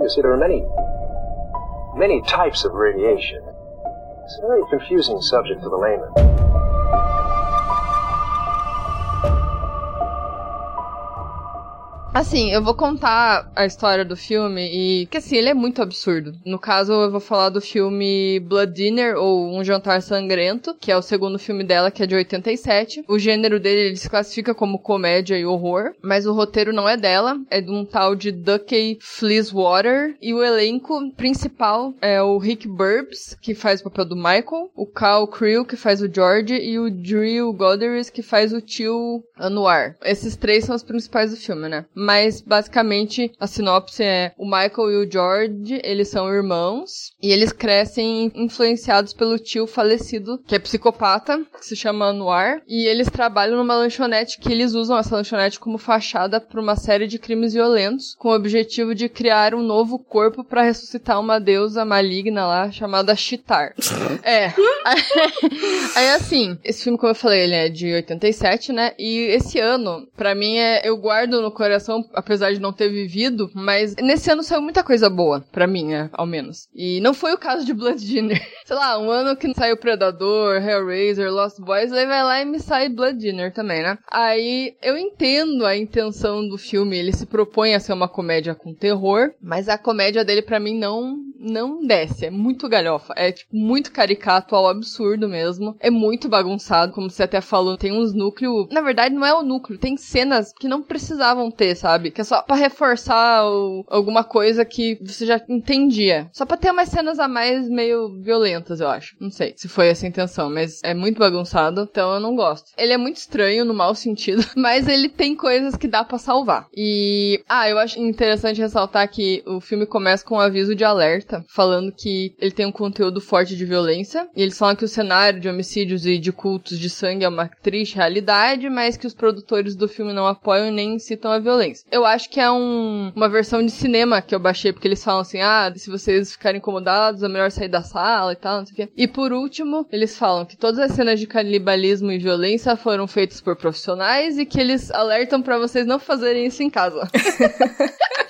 You 0.00 0.10
see, 0.10 0.20
there 0.20 0.32
are 0.32 0.38
many, 0.38 0.62
many 1.96 2.20
types 2.22 2.64
of 2.64 2.74
radiation. 2.74 3.40
It's 4.24 4.38
a 4.42 4.46
very 4.46 4.64
confusing 4.70 5.20
subject 5.20 5.62
for 5.62 5.70
the 5.70 5.76
layman. 5.76 6.63
Assim, 12.14 12.52
eu 12.52 12.62
vou 12.62 12.74
contar 12.74 13.50
a 13.56 13.66
história 13.66 14.04
do 14.04 14.16
filme 14.16 14.62
e 14.72 15.06
que 15.06 15.16
assim, 15.16 15.34
ele 15.34 15.48
é 15.48 15.54
muito 15.54 15.82
absurdo. 15.82 16.32
No 16.46 16.60
caso, 16.60 16.92
eu 16.92 17.10
vou 17.10 17.18
falar 17.18 17.48
do 17.48 17.60
filme 17.60 18.38
Blood 18.38 18.72
Dinner 18.72 19.16
ou 19.16 19.52
Um 19.52 19.64
Jantar 19.64 20.00
Sangrento, 20.00 20.76
que 20.80 20.92
é 20.92 20.96
o 20.96 21.02
segundo 21.02 21.40
filme 21.40 21.64
dela, 21.64 21.90
que 21.90 22.04
é 22.04 22.06
de 22.06 22.14
87. 22.14 23.04
O 23.08 23.18
gênero 23.18 23.58
dele 23.58 23.80
ele 23.88 23.96
se 23.96 24.08
classifica 24.08 24.54
como 24.54 24.78
comédia 24.78 25.36
e 25.36 25.44
horror, 25.44 25.92
mas 26.00 26.24
o 26.24 26.32
roteiro 26.32 26.72
não 26.72 26.88
é 26.88 26.96
dela, 26.96 27.36
é 27.50 27.60
de 27.60 27.72
um 27.72 27.84
tal 27.84 28.14
de 28.14 28.30
Ducky 28.30 28.96
Fleecewater 29.00 30.16
e 30.22 30.32
o 30.32 30.40
elenco 30.40 31.10
principal 31.16 31.94
é 32.00 32.22
o 32.22 32.38
Rick 32.38 32.68
Burbs, 32.68 33.36
que 33.42 33.56
faz 33.56 33.80
o 33.80 33.84
papel 33.90 34.04
do 34.04 34.14
Michael, 34.14 34.70
o 34.76 34.86
Cal 34.86 35.26
Creel, 35.26 35.64
que 35.64 35.74
faz 35.74 36.00
o 36.00 36.08
George 36.08 36.54
e 36.54 36.78
o 36.78 36.88
Drew 36.88 37.52
Goddard, 37.52 38.12
que 38.12 38.22
faz 38.22 38.52
o 38.52 38.60
tio 38.60 39.24
Anuar. 39.36 39.96
Esses 40.04 40.36
três 40.36 40.64
são 40.64 40.76
os 40.76 40.84
principais 40.84 41.32
do 41.32 41.36
filme, 41.36 41.68
né? 41.68 41.84
Mas 42.04 42.42
basicamente 42.42 43.32
a 43.40 43.46
sinopse 43.46 44.02
é 44.02 44.32
o 44.36 44.44
Michael 44.44 44.90
e 44.90 44.96
o 45.06 45.10
George, 45.10 45.80
eles 45.82 46.08
são 46.08 46.32
irmãos 46.32 47.12
e 47.22 47.32
eles 47.32 47.52
crescem 47.52 48.30
influenciados 48.34 49.14
pelo 49.14 49.38
tio 49.38 49.66
falecido, 49.66 50.38
que 50.46 50.54
é 50.54 50.58
psicopata, 50.58 51.40
que 51.58 51.64
se 51.64 51.74
chama 51.74 52.06
Anuar, 52.06 52.60
e 52.68 52.86
eles 52.86 53.08
trabalham 53.08 53.56
numa 53.56 53.76
lanchonete 53.76 54.38
que 54.38 54.52
eles 54.52 54.74
usam 54.74 54.98
essa 54.98 55.16
lanchonete 55.16 55.58
como 55.58 55.78
fachada 55.78 56.40
para 56.40 56.60
uma 56.60 56.76
série 56.76 57.06
de 57.06 57.18
crimes 57.18 57.54
violentos, 57.54 58.14
com 58.18 58.28
o 58.28 58.34
objetivo 58.34 58.94
de 58.94 59.08
criar 59.08 59.54
um 59.54 59.62
novo 59.62 59.98
corpo 59.98 60.44
para 60.44 60.62
ressuscitar 60.62 61.18
uma 61.18 61.40
deusa 61.40 61.84
maligna 61.84 62.46
lá 62.46 62.70
chamada 62.70 63.16
Chitar. 63.16 63.74
é. 64.22 64.52
Aí 65.96 66.10
assim, 66.10 66.58
esse 66.62 66.84
filme, 66.84 66.98
como 66.98 67.10
eu 67.10 67.16
falei, 67.16 67.44
ele 67.44 67.54
é 67.54 67.68
de 67.68 67.92
87, 67.92 68.72
né? 68.72 68.92
E 68.98 69.18
esse 69.30 69.58
ano, 69.58 70.06
para 70.16 70.34
mim, 70.34 70.58
é 70.58 70.82
eu 70.84 70.96
guardo 70.96 71.40
no 71.40 71.50
coração, 71.50 71.93
apesar 72.14 72.52
de 72.52 72.60
não 72.60 72.72
ter 72.72 72.88
vivido, 72.88 73.50
mas 73.54 73.94
nesse 73.96 74.30
ano 74.30 74.42
saiu 74.42 74.62
muita 74.62 74.82
coisa 74.82 75.10
boa, 75.10 75.44
para 75.52 75.66
mim, 75.66 75.86
né? 75.86 76.10
Ao 76.12 76.26
menos. 76.26 76.68
E 76.74 77.00
não 77.00 77.12
foi 77.12 77.32
o 77.34 77.38
caso 77.38 77.64
de 77.64 77.74
Blood 77.74 78.04
Dinner. 78.04 78.40
Sei 78.64 78.76
lá, 78.76 78.98
um 78.98 79.10
ano 79.10 79.36
que 79.36 79.52
saiu 79.54 79.76
Predador, 79.76 80.56
Hellraiser, 80.56 81.30
Lost 81.30 81.58
Boys, 81.60 81.92
aí 81.92 82.06
vai 82.06 82.22
lá 82.22 82.40
e 82.40 82.44
me 82.44 82.58
sai 82.58 82.88
Blood 82.88 83.18
Dinner 83.18 83.52
também, 83.52 83.82
né? 83.82 83.98
Aí 84.10 84.74
eu 84.82 84.96
entendo 84.96 85.66
a 85.66 85.76
intenção 85.76 86.46
do 86.48 86.56
filme, 86.56 86.98
ele 86.98 87.12
se 87.12 87.26
propõe 87.26 87.74
a 87.74 87.80
ser 87.80 87.92
uma 87.92 88.08
comédia 88.08 88.54
com 88.54 88.74
terror, 88.74 89.32
mas 89.42 89.68
a 89.68 89.76
comédia 89.76 90.24
dele 90.24 90.42
para 90.42 90.60
mim 90.60 90.78
não 90.78 91.16
não 91.44 91.84
desce, 91.86 92.26
é 92.26 92.30
muito 92.30 92.68
galhofa, 92.68 93.12
é 93.16 93.32
tipo 93.32 93.54
muito 93.54 93.92
caricato 93.92 94.56
ao 94.56 94.68
absurdo 94.68 95.28
mesmo, 95.28 95.76
é 95.80 95.90
muito 95.90 96.28
bagunçado, 96.28 96.92
como 96.92 97.10
você 97.10 97.22
até 97.22 97.40
falou, 97.40 97.76
tem 97.76 97.92
uns 97.92 98.12
núcleos, 98.14 98.68
na 98.70 98.80
verdade 98.80 99.14
não 99.14 99.26
é 99.26 99.34
o 99.34 99.42
núcleo, 99.42 99.78
tem 99.78 99.96
cenas 99.96 100.52
que 100.52 100.68
não 100.68 100.82
precisavam 100.82 101.50
ter, 101.50 101.74
sabe? 101.74 102.10
Que 102.10 102.20
é 102.20 102.24
só 102.24 102.42
para 102.42 102.56
reforçar 102.56 103.42
alguma 103.88 104.24
coisa 104.24 104.64
que 104.64 104.98
você 105.02 105.26
já 105.26 105.40
entendia, 105.48 106.28
só 106.32 106.46
para 106.46 106.56
ter 106.56 106.70
umas 106.70 106.88
cenas 106.88 107.18
a 107.18 107.28
mais 107.28 107.68
meio 107.68 108.20
violentas, 108.20 108.80
eu 108.80 108.88
acho. 108.88 109.16
Não 109.20 109.30
sei 109.30 109.54
se 109.56 109.68
foi 109.68 109.88
essa 109.88 110.06
a 110.06 110.08
intenção, 110.08 110.50
mas 110.50 110.80
é 110.82 110.94
muito 110.94 111.18
bagunçado, 111.18 111.88
então 111.90 112.14
eu 112.14 112.20
não 112.20 112.34
gosto. 112.34 112.72
Ele 112.76 112.92
é 112.92 112.96
muito 112.96 113.16
estranho 113.16 113.64
no 113.64 113.74
mau 113.74 113.94
sentido, 113.94 114.44
mas 114.56 114.88
ele 114.88 115.08
tem 115.08 115.34
coisas 115.34 115.76
que 115.76 115.88
dá 115.88 116.04
para 116.04 116.18
salvar. 116.18 116.66
E 116.76 117.42
ah, 117.48 117.68
eu 117.68 117.78
acho 117.78 118.00
interessante 118.00 118.60
ressaltar 118.60 119.08
que 119.08 119.42
o 119.46 119.60
filme 119.60 119.86
começa 119.86 120.24
com 120.24 120.36
um 120.36 120.40
aviso 120.40 120.74
de 120.74 120.84
alerta, 120.84 121.33
falando 121.48 121.92
que 121.92 122.34
ele 122.38 122.50
tem 122.50 122.66
um 122.66 122.72
conteúdo 122.72 123.20
forte 123.20 123.56
de 123.56 123.64
violência, 123.64 124.28
e 124.36 124.42
eles 124.42 124.58
falam 124.58 124.76
que 124.76 124.84
o 124.84 124.88
cenário 124.88 125.40
de 125.40 125.48
homicídios 125.48 126.06
e 126.06 126.18
de 126.18 126.32
cultos 126.32 126.78
de 126.78 126.90
sangue 126.90 127.24
é 127.24 127.28
uma 127.28 127.48
triste 127.48 127.96
realidade, 127.96 128.68
mas 128.68 128.96
que 128.96 129.06
os 129.06 129.14
produtores 129.14 129.74
do 129.74 129.88
filme 129.88 130.12
não 130.12 130.26
apoiam 130.26 130.70
nem 130.70 130.94
incitam 130.94 131.30
a 131.30 131.38
violência. 131.38 131.86
Eu 131.90 132.04
acho 132.04 132.28
que 132.30 132.40
é 132.40 132.50
um, 132.50 133.12
uma 133.14 133.28
versão 133.28 133.64
de 133.64 133.70
cinema 133.70 134.22
que 134.22 134.34
eu 134.34 134.40
baixei, 134.40 134.72
porque 134.72 134.88
eles 134.88 135.02
falam 135.02 135.20
assim, 135.20 135.40
ah, 135.40 135.72
se 135.74 135.90
vocês 135.90 136.32
ficarem 136.32 136.58
incomodados, 136.58 137.22
é 137.22 137.28
melhor 137.28 137.50
sair 137.50 137.68
da 137.68 137.82
sala 137.82 138.32
e 138.32 138.36
tal, 138.36 138.58
não 138.58 138.66
sei 138.66 138.72
o 138.72 138.76
quê. 138.76 138.92
E 138.96 139.06
por 139.06 139.32
último, 139.32 139.86
eles 139.90 140.16
falam 140.16 140.44
que 140.44 140.56
todas 140.56 140.78
as 140.78 140.92
cenas 140.92 141.18
de 141.20 141.26
canibalismo 141.26 142.10
e 142.10 142.18
violência 142.18 142.76
foram 142.76 143.06
feitas 143.06 143.40
por 143.40 143.56
profissionais 143.56 144.38
e 144.38 144.46
que 144.46 144.60
eles 144.60 144.90
alertam 144.90 145.42
para 145.42 145.58
vocês 145.58 145.86
não 145.86 145.98
fazerem 145.98 146.46
isso 146.46 146.62
em 146.62 146.70
casa. 146.70 147.08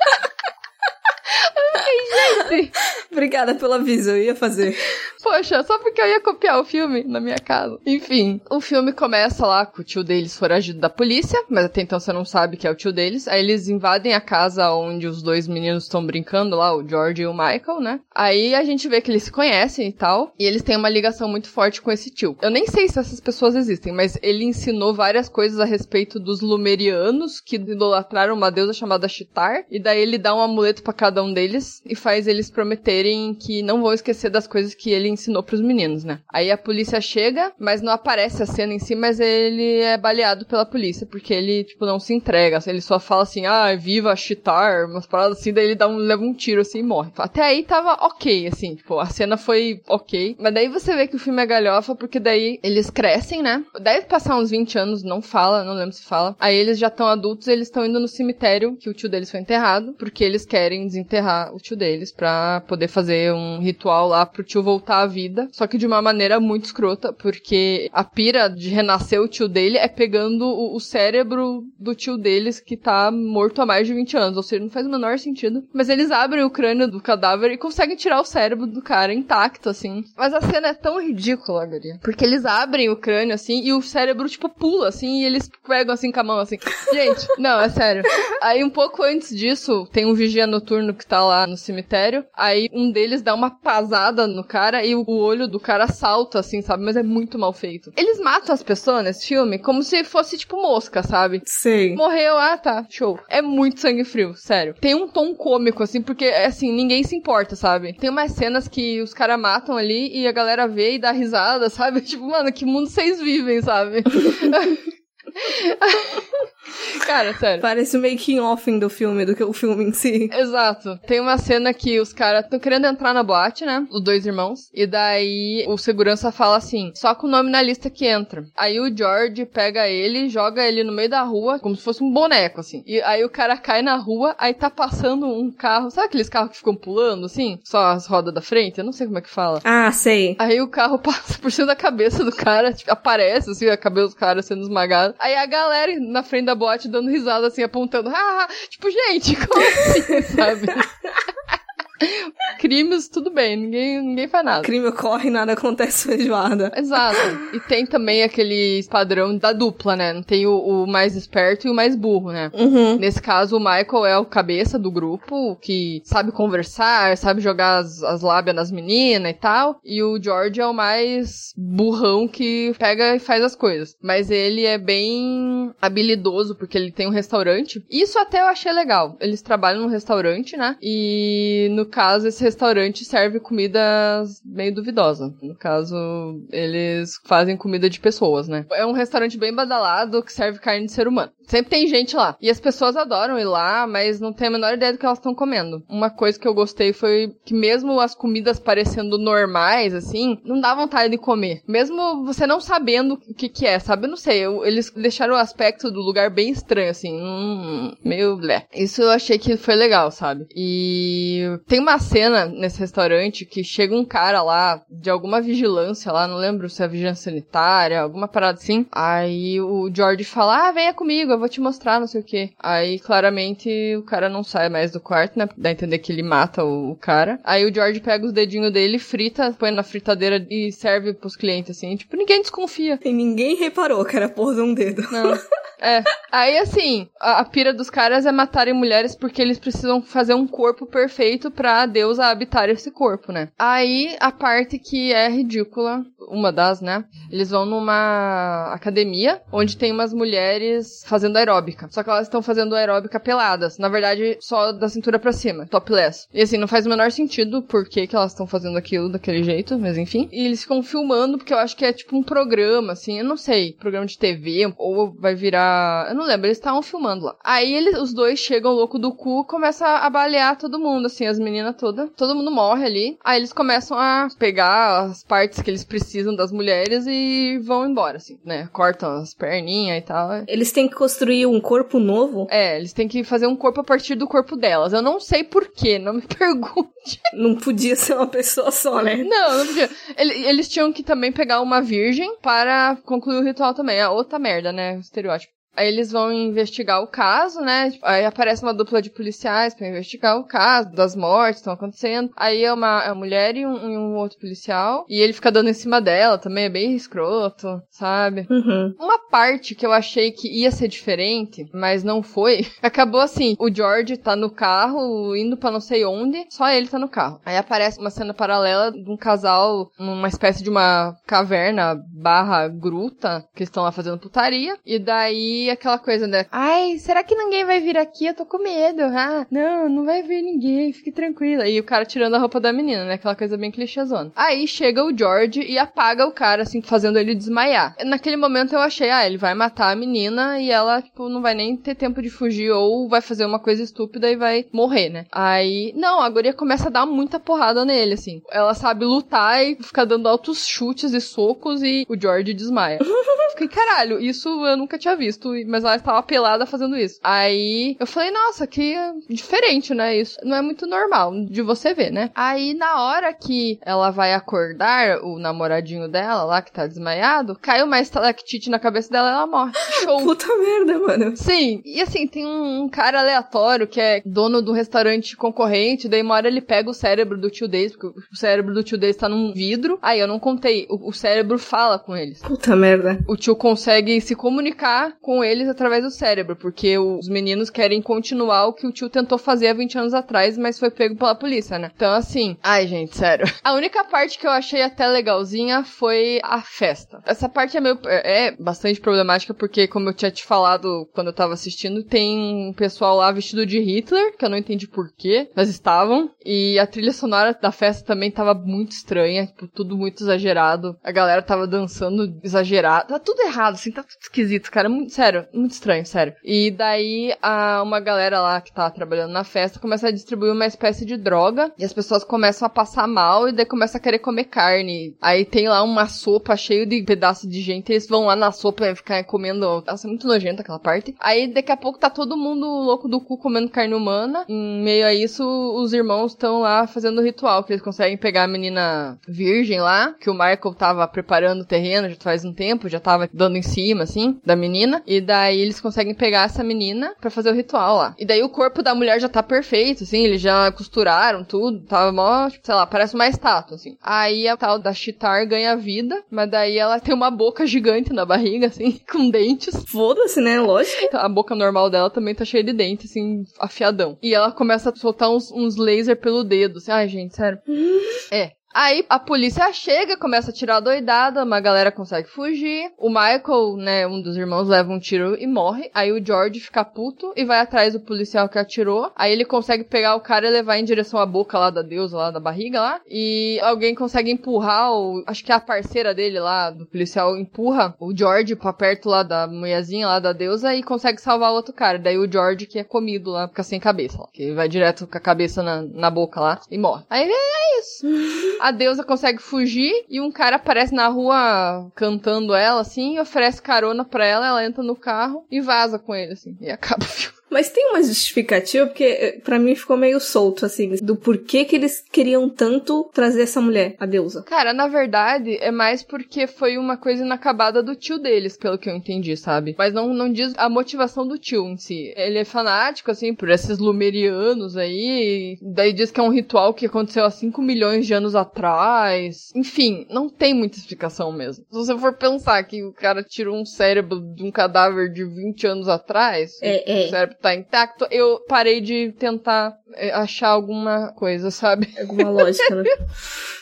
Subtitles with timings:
[2.48, 2.72] Gente.
[3.14, 4.76] Obrigada pelo aviso, eu ia fazer.
[5.23, 7.78] Poxa, só porque eu ia copiar o filme na minha casa.
[7.87, 11.99] Enfim, o filme começa lá com o tio deles foragido da polícia, mas até então
[11.99, 13.28] você não sabe que é o tio deles.
[13.28, 17.26] Aí eles invadem a casa onde os dois meninos estão brincando lá, o George e
[17.26, 18.00] o Michael, né?
[18.14, 21.28] Aí a gente vê que eles se conhecem e tal, e eles têm uma ligação
[21.28, 22.37] muito forte com esse tio.
[22.42, 26.40] Eu nem sei se essas pessoas existem, mas ele ensinou várias coisas a respeito dos
[26.40, 31.23] Lumerianos, que idolatraram uma deusa chamada Chitar, e daí ele dá um amuleto para cada
[31.23, 33.03] um deles e faz eles prometerem
[33.34, 36.20] que não vão esquecer das coisas que ele ensinou pros meninos, né?
[36.32, 40.46] Aí a polícia chega, mas não aparece a cena em si, mas ele é baleado
[40.46, 42.58] pela polícia, porque ele, tipo, não se entrega.
[42.66, 46.23] Ele só fala assim, ah, viva Chitar, umas paradas assim, daí ele dá um, leva
[46.23, 47.11] um tiro assim e morre.
[47.16, 50.37] Até aí tava ok, assim, tipo, a cena foi ok.
[50.38, 53.64] Mas daí você vê que o filme é galhofa, porque daí eles crescem, né?
[53.81, 56.37] Deve passar uns 20 anos, não fala, não lembro se fala.
[56.38, 59.40] Aí eles já estão adultos, eles estão indo no cemitério que o tio deles foi
[59.40, 64.44] enterrado, porque eles querem desenterrar o tio deles pra poder fazer um ritual lá pro
[64.44, 68.68] tio voltar à vida, só que de uma maneira muito escrota, porque a pira de
[68.68, 73.61] renascer o tio dele é pegando o, o cérebro do tio deles que tá morto
[73.61, 75.64] há mais de 20 anos, ou seja, não faz o menor sentido.
[75.72, 79.68] Mas eles abrem o crânio do cadáver e conseguem tirar o cérebro do cara intacto,
[79.68, 80.04] assim.
[80.16, 81.98] Mas a cena é tão ridícula, Garia.
[82.00, 85.92] Porque eles abrem o crânio, assim, e o cérebro, tipo, pula, assim, e eles pegam,
[85.92, 86.59] assim, com a mão, assim.
[86.92, 88.02] Gente, não, é sério.
[88.40, 92.24] Aí, um pouco antes disso, tem um vigia noturno que tá lá no cemitério.
[92.37, 96.62] Aí, um deles dá uma pasada no cara e o olho do cara salta, assim,
[96.62, 96.85] sabe?
[96.85, 97.92] Mas é muito mal feito.
[97.97, 101.42] Eles matam as pessoas nesse filme como se fosse, tipo, mosca, sabe?
[101.44, 101.94] Sei.
[101.94, 103.18] Morreu, ah, tá, show.
[103.29, 104.75] É muito sangue frio, sério.
[104.81, 107.92] Tem um tom cômico, assim, porque, assim, ninguém se importa, sabe?
[107.94, 111.68] Tem umas cenas que os caras matam ali e a galera vê e dá risada,
[111.70, 112.01] sabe?
[112.01, 114.03] Tipo, mano, que mundo vocês vivem, sabe?
[117.07, 117.61] Cara, sério.
[117.61, 120.31] Parece o making off do filme, do que o filme em si.
[120.33, 120.99] Exato.
[121.07, 123.87] Tem uma cena que os caras estão querendo entrar na boate, né?
[123.90, 124.70] Os dois irmãos.
[124.73, 128.44] E daí o segurança fala assim: só com o nome na lista que entra.
[128.57, 132.12] Aí o George pega ele, joga ele no meio da rua, como se fosse um
[132.12, 132.83] boneco, assim.
[132.87, 135.90] E aí o cara cai na rua, aí tá passando um carro.
[135.90, 137.59] Sabe aqueles carros que ficam pulando, assim?
[137.64, 138.79] Só as rodas da frente?
[138.79, 139.61] Eu não sei como é que fala.
[139.64, 140.37] Ah, sei.
[140.38, 144.09] Aí o carro passa por cima da cabeça do cara, tipo, aparece, assim, a cabeça
[144.09, 145.14] do cara sendo esmagada.
[145.24, 148.10] Aí a galera na frente da boate dando risada, assim, apontando.
[148.14, 150.66] Ah, tipo, gente, como assim, sabe?
[152.59, 154.62] Crimes, tudo bem, ninguém, ninguém faz nada.
[154.62, 156.72] Crime ocorre, nada acontece feijoada.
[156.76, 157.18] Exato.
[157.52, 160.22] E tem também aquele padrão da dupla, né?
[160.26, 162.50] Tem o, o mais esperto e o mais burro, né?
[162.54, 162.96] Uhum.
[162.96, 168.02] Nesse caso, o Michael é o cabeça do grupo, que sabe conversar, sabe jogar as,
[168.02, 169.80] as lábias nas meninas e tal.
[169.85, 173.96] E o George é o mais burrão que pega e faz as coisas.
[174.02, 177.85] Mas ele é bem habilidoso, porque ele tem um restaurante.
[177.90, 179.16] Isso até eu achei legal.
[179.20, 180.76] Eles trabalham num restaurante, né?
[180.83, 185.33] E no caso, esse restaurante serve comidas meio duvidosas.
[185.42, 185.94] No caso,
[186.51, 188.66] eles fazem comida de pessoas, né?
[188.73, 191.33] É um restaurante bem badalado que serve carne de ser humano.
[191.47, 192.37] Sempre tem gente lá.
[192.40, 195.18] E as pessoas adoram ir lá, mas não tem a menor ideia do que elas
[195.18, 195.83] estão comendo.
[195.88, 200.75] Uma coisa que eu gostei foi que mesmo as comidas parecendo normais, assim, não dá
[200.75, 201.62] vontade de comer.
[201.68, 204.07] Mesmo você não sabendo o que que é, sabe?
[204.07, 208.37] Eu não sei, eu- eles deixaram o aspecto do lugar bem estranho, assim, hum, meio
[208.37, 208.66] blé.
[208.75, 210.47] Isso eu achei que foi legal, sabe?
[210.55, 211.42] E
[211.74, 216.37] tem uma cena nesse restaurante que chega um cara lá, de alguma vigilância lá, não
[216.37, 218.87] lembro se é vigilância sanitária, alguma parada assim.
[218.92, 222.52] Aí o George fala, ah, venha comigo, eu vou te mostrar, não sei o que.
[222.62, 225.48] Aí, claramente, o cara não sai mais do quarto, né?
[225.58, 227.40] Dá a entender que ele mata o, o cara.
[227.42, 231.76] Aí o George pega os dedinhos dele, frita, põe na fritadeira e serve pros clientes,
[231.76, 231.96] assim.
[231.96, 233.00] Tipo, ninguém desconfia.
[233.04, 235.02] E ninguém reparou que era porra de um dedo.
[235.10, 235.37] Não.
[235.80, 236.02] É.
[236.32, 240.46] Aí, assim, a, a pira dos caras é matarem mulheres porque eles precisam fazer um
[240.46, 243.48] corpo perfeito pra Deus habitar esse corpo, né?
[243.59, 247.05] Aí, a parte que é ridícula, uma das, né?
[247.31, 251.88] Eles vão numa academia onde tem umas mulheres fazendo aeróbica.
[251.90, 253.79] Só que elas estão fazendo aeróbica peladas.
[253.79, 256.27] Na verdade, só da cintura pra cima, topless.
[256.33, 259.42] E assim, não faz o menor sentido por que, que elas estão fazendo aquilo daquele
[259.42, 260.29] jeito, mas enfim.
[260.33, 263.37] E eles ficam filmando, porque eu acho que é tipo um programa, assim, eu não
[263.37, 266.09] sei, programa de TV, ou vai virar.
[266.09, 267.37] Eu não lembro, eles estavam filmando lá.
[267.42, 271.38] Aí eles, os dois chegam louco do cu, começam a balear todo mundo, assim, as
[271.38, 272.10] meninas todas.
[272.16, 273.18] Todo mundo morre ali.
[273.24, 278.16] Aí eles começam a pegar as partes que eles precisam das mulheres e vão embora,
[278.16, 278.68] assim, né?
[278.72, 280.30] Cortam as perninhas e tal.
[280.48, 282.46] Eles têm que construir um corpo novo.
[282.50, 284.92] É, eles têm que fazer um corpo a partir do corpo delas.
[284.92, 287.20] Eu não sei porquê, não me pergunte.
[287.34, 289.16] Não podia ser uma pessoa só, né?
[289.16, 289.90] Não, não podia.
[290.16, 293.96] Ele- Eles tinham que também pegar uma virgem para concluir o ritual também.
[293.98, 294.96] É outra merda, né?
[294.96, 295.52] O estereótipo.
[295.76, 297.90] Aí eles vão investigar o caso, né?
[297.90, 301.72] Tipo, Aí aparece uma dupla de policiais pra investigar o caso das mortes que estão
[301.72, 302.30] acontecendo.
[302.37, 305.04] Aí é uma, é uma mulher e um, e um outro policial.
[305.08, 308.46] E ele fica dando em cima dela também, é bem escroto, sabe?
[308.50, 308.94] Uhum.
[308.98, 313.72] Uma parte que eu achei que ia ser diferente, mas não foi, acabou assim: o
[313.72, 317.40] George tá no carro, indo pra não sei onde, só ele tá no carro.
[317.44, 323.44] Aí aparece uma cena paralela de um casal numa espécie de uma caverna barra gruta,
[323.54, 324.76] que estão lá fazendo putaria.
[324.84, 326.46] E daí aquela coisa, né?
[326.50, 328.27] Ai, será que ninguém vai vir aqui?
[328.27, 329.03] Eu tô com medo.
[329.03, 331.68] Ah, não, não vai vir ninguém, fique tranquila.
[331.68, 333.14] E o cara tirando a roupa da menina, né?
[333.14, 334.33] Aquela coisa bem clichêzona.
[334.35, 337.96] Aí chega o George e apaga o cara, assim, fazendo ele desmaiar.
[338.05, 341.55] Naquele momento eu achei, ah, ele vai matar a menina e ela, tipo, não vai
[341.55, 345.27] nem ter tempo de fugir ou vai fazer uma coisa estúpida e vai morrer, né?
[345.33, 348.42] Aí, não, a guria começa a dar muita porrada nele, assim.
[348.50, 352.98] Ela sabe lutar e fica dando altos chutes e socos e o George desmaia.
[353.50, 357.18] Fiquei, caralho, isso eu nunca tinha visto, mas ela estava pelada fazendo isso.
[357.22, 358.96] Aí eu falei, nossa, que
[359.28, 360.16] diferente, né?
[360.16, 362.30] Isso não é muito normal de você ver, né?
[362.34, 367.82] Aí na hora que ela vai acordar o namoradinho dela lá que tá desmaiado, cai
[367.82, 369.72] uma estalactite na cabeça dela e ela morre.
[370.02, 370.22] Show.
[370.22, 371.36] Puta merda, mano.
[371.36, 376.22] Sim, e assim, tem um, um cara aleatório que é dono do restaurante concorrente, daí
[376.22, 379.16] uma hora ele pega o cérebro do tio Days, porque o cérebro do tio Days
[379.16, 379.98] tá num vidro.
[380.00, 382.40] Aí eu não contei, o, o cérebro fala com eles.
[382.40, 383.18] Puta merda.
[383.28, 388.66] O tio consegue se comunicar com eles através do cérebro, porque os meninos querem continuar
[388.66, 391.78] o que o tio tentou fazer há 20 anos atrás, mas foi pego pela polícia,
[391.78, 391.90] né?
[391.94, 393.46] Então, assim, ai, gente, sério.
[393.62, 397.22] A única parte que eu achei até legalzinha foi a festa.
[397.24, 397.98] Essa parte é meio.
[398.07, 402.68] é é bastante problemática, porque, como eu tinha te falado quando eu tava assistindo, tem
[402.68, 406.30] um pessoal lá vestido de Hitler, que eu não entendi porquê, mas estavam.
[406.44, 410.96] E a trilha sonora da festa também tava muito estranha, tipo, tudo muito exagerado.
[411.02, 413.09] A galera tava dançando exagerado.
[413.09, 414.88] Tá tudo errado, assim, tá tudo esquisito, cara.
[414.88, 416.35] Muito, sério, muito estranho, sério.
[416.42, 420.66] E daí, a, uma galera lá que tá trabalhando na festa começa a distribuir uma
[420.66, 421.73] espécie de droga.
[421.79, 425.16] E as pessoas começam a passar mal e daí começa a querer comer carne.
[425.20, 427.92] Aí tem lá uma sopa cheia de pedaços de gente.
[427.92, 429.83] Eles vão lá na sopa e ficar comendo.
[429.87, 431.14] Nossa, é muito nojenta aquela parte.
[431.18, 434.44] Aí daqui a pouco tá todo mundo louco do cu comendo carne humana.
[434.49, 435.44] Em meio a isso,
[435.77, 440.14] os irmãos estão lá fazendo o ritual, que eles conseguem pegar a menina virgem lá,
[440.20, 443.62] que o Michael tava preparando o terreno já faz um tempo, já tava dando em
[443.62, 445.03] cima, assim, da menina.
[445.07, 448.14] E E daí eles conseguem pegar essa menina pra fazer o ritual lá.
[448.18, 452.11] E daí o corpo da mulher já tá perfeito, assim, eles já costuraram tudo, tava
[452.11, 453.96] mó, tipo, sei lá, parece uma estátua, assim.
[454.03, 458.24] Aí a tal da Chitar ganha vida, mas daí ela tem uma boca gigante na
[458.24, 459.85] barriga, assim, com dentes.
[459.88, 460.61] Foda-se, né?
[460.61, 461.16] Lógico.
[461.16, 464.18] A boca normal dela também tá cheia de dente, assim, afiadão.
[464.22, 466.90] E ela começa a soltar uns, uns laser pelo dedo, assim.
[466.90, 467.59] Ai, gente, sério.
[468.31, 468.53] é.
[468.74, 472.90] Aí a polícia chega, começa a tirar a doidada, uma galera consegue fugir.
[472.98, 475.88] O Michael, né, um dos irmãos, leva um tiro e morre.
[475.94, 479.12] Aí o George fica puto e vai atrás do policial que atirou.
[479.14, 482.16] Aí ele consegue pegar o cara e levar em direção à boca lá da deusa,
[482.16, 483.00] lá da barriga lá.
[483.08, 485.22] E alguém consegue empurrar o.
[485.24, 489.22] Acho que é a parceira dele lá, do policial, empurra o George pra perto lá
[489.22, 491.96] da mulherzinha lá da deusa e consegue salvar o outro cara.
[491.96, 495.16] Daí o George, que é comido lá, fica sem cabeça, ó, que vai direto com
[495.16, 497.04] a cabeça na, na boca lá e morre.
[497.08, 498.04] Aí é isso.
[498.64, 504.07] a deusa consegue fugir e um cara aparece na rua cantando ela, assim, oferece carona
[504.07, 507.37] pra ela, ela entra no carro e vaza com ele, assim, e acaba o filme.
[507.54, 511.76] Mas tem uma justificativa, porque eh, pra mim ficou meio solto, assim, do porquê que
[511.76, 514.42] eles queriam tanto trazer essa mulher, a deusa.
[514.42, 518.90] Cara, na verdade, é mais porque foi uma coisa inacabada do tio deles, pelo que
[518.90, 519.76] eu entendi, sabe?
[519.78, 522.12] Mas não, não diz a motivação do tio em si.
[522.16, 525.56] Ele é fanático, assim, por esses lumerianos aí.
[525.62, 529.52] Daí diz que é um ritual que aconteceu há 5 milhões de anos atrás.
[529.54, 531.64] Enfim, não tem muita explicação mesmo.
[531.70, 535.68] Se você for pensar que o cara tirou um cérebro de um cadáver de 20
[535.68, 537.08] anos atrás, É, o é.
[537.10, 541.92] cérebro tá intacto, eu parei de tentar é, achar alguma coisa, sabe?
[542.00, 542.85] Alguma lógica, né?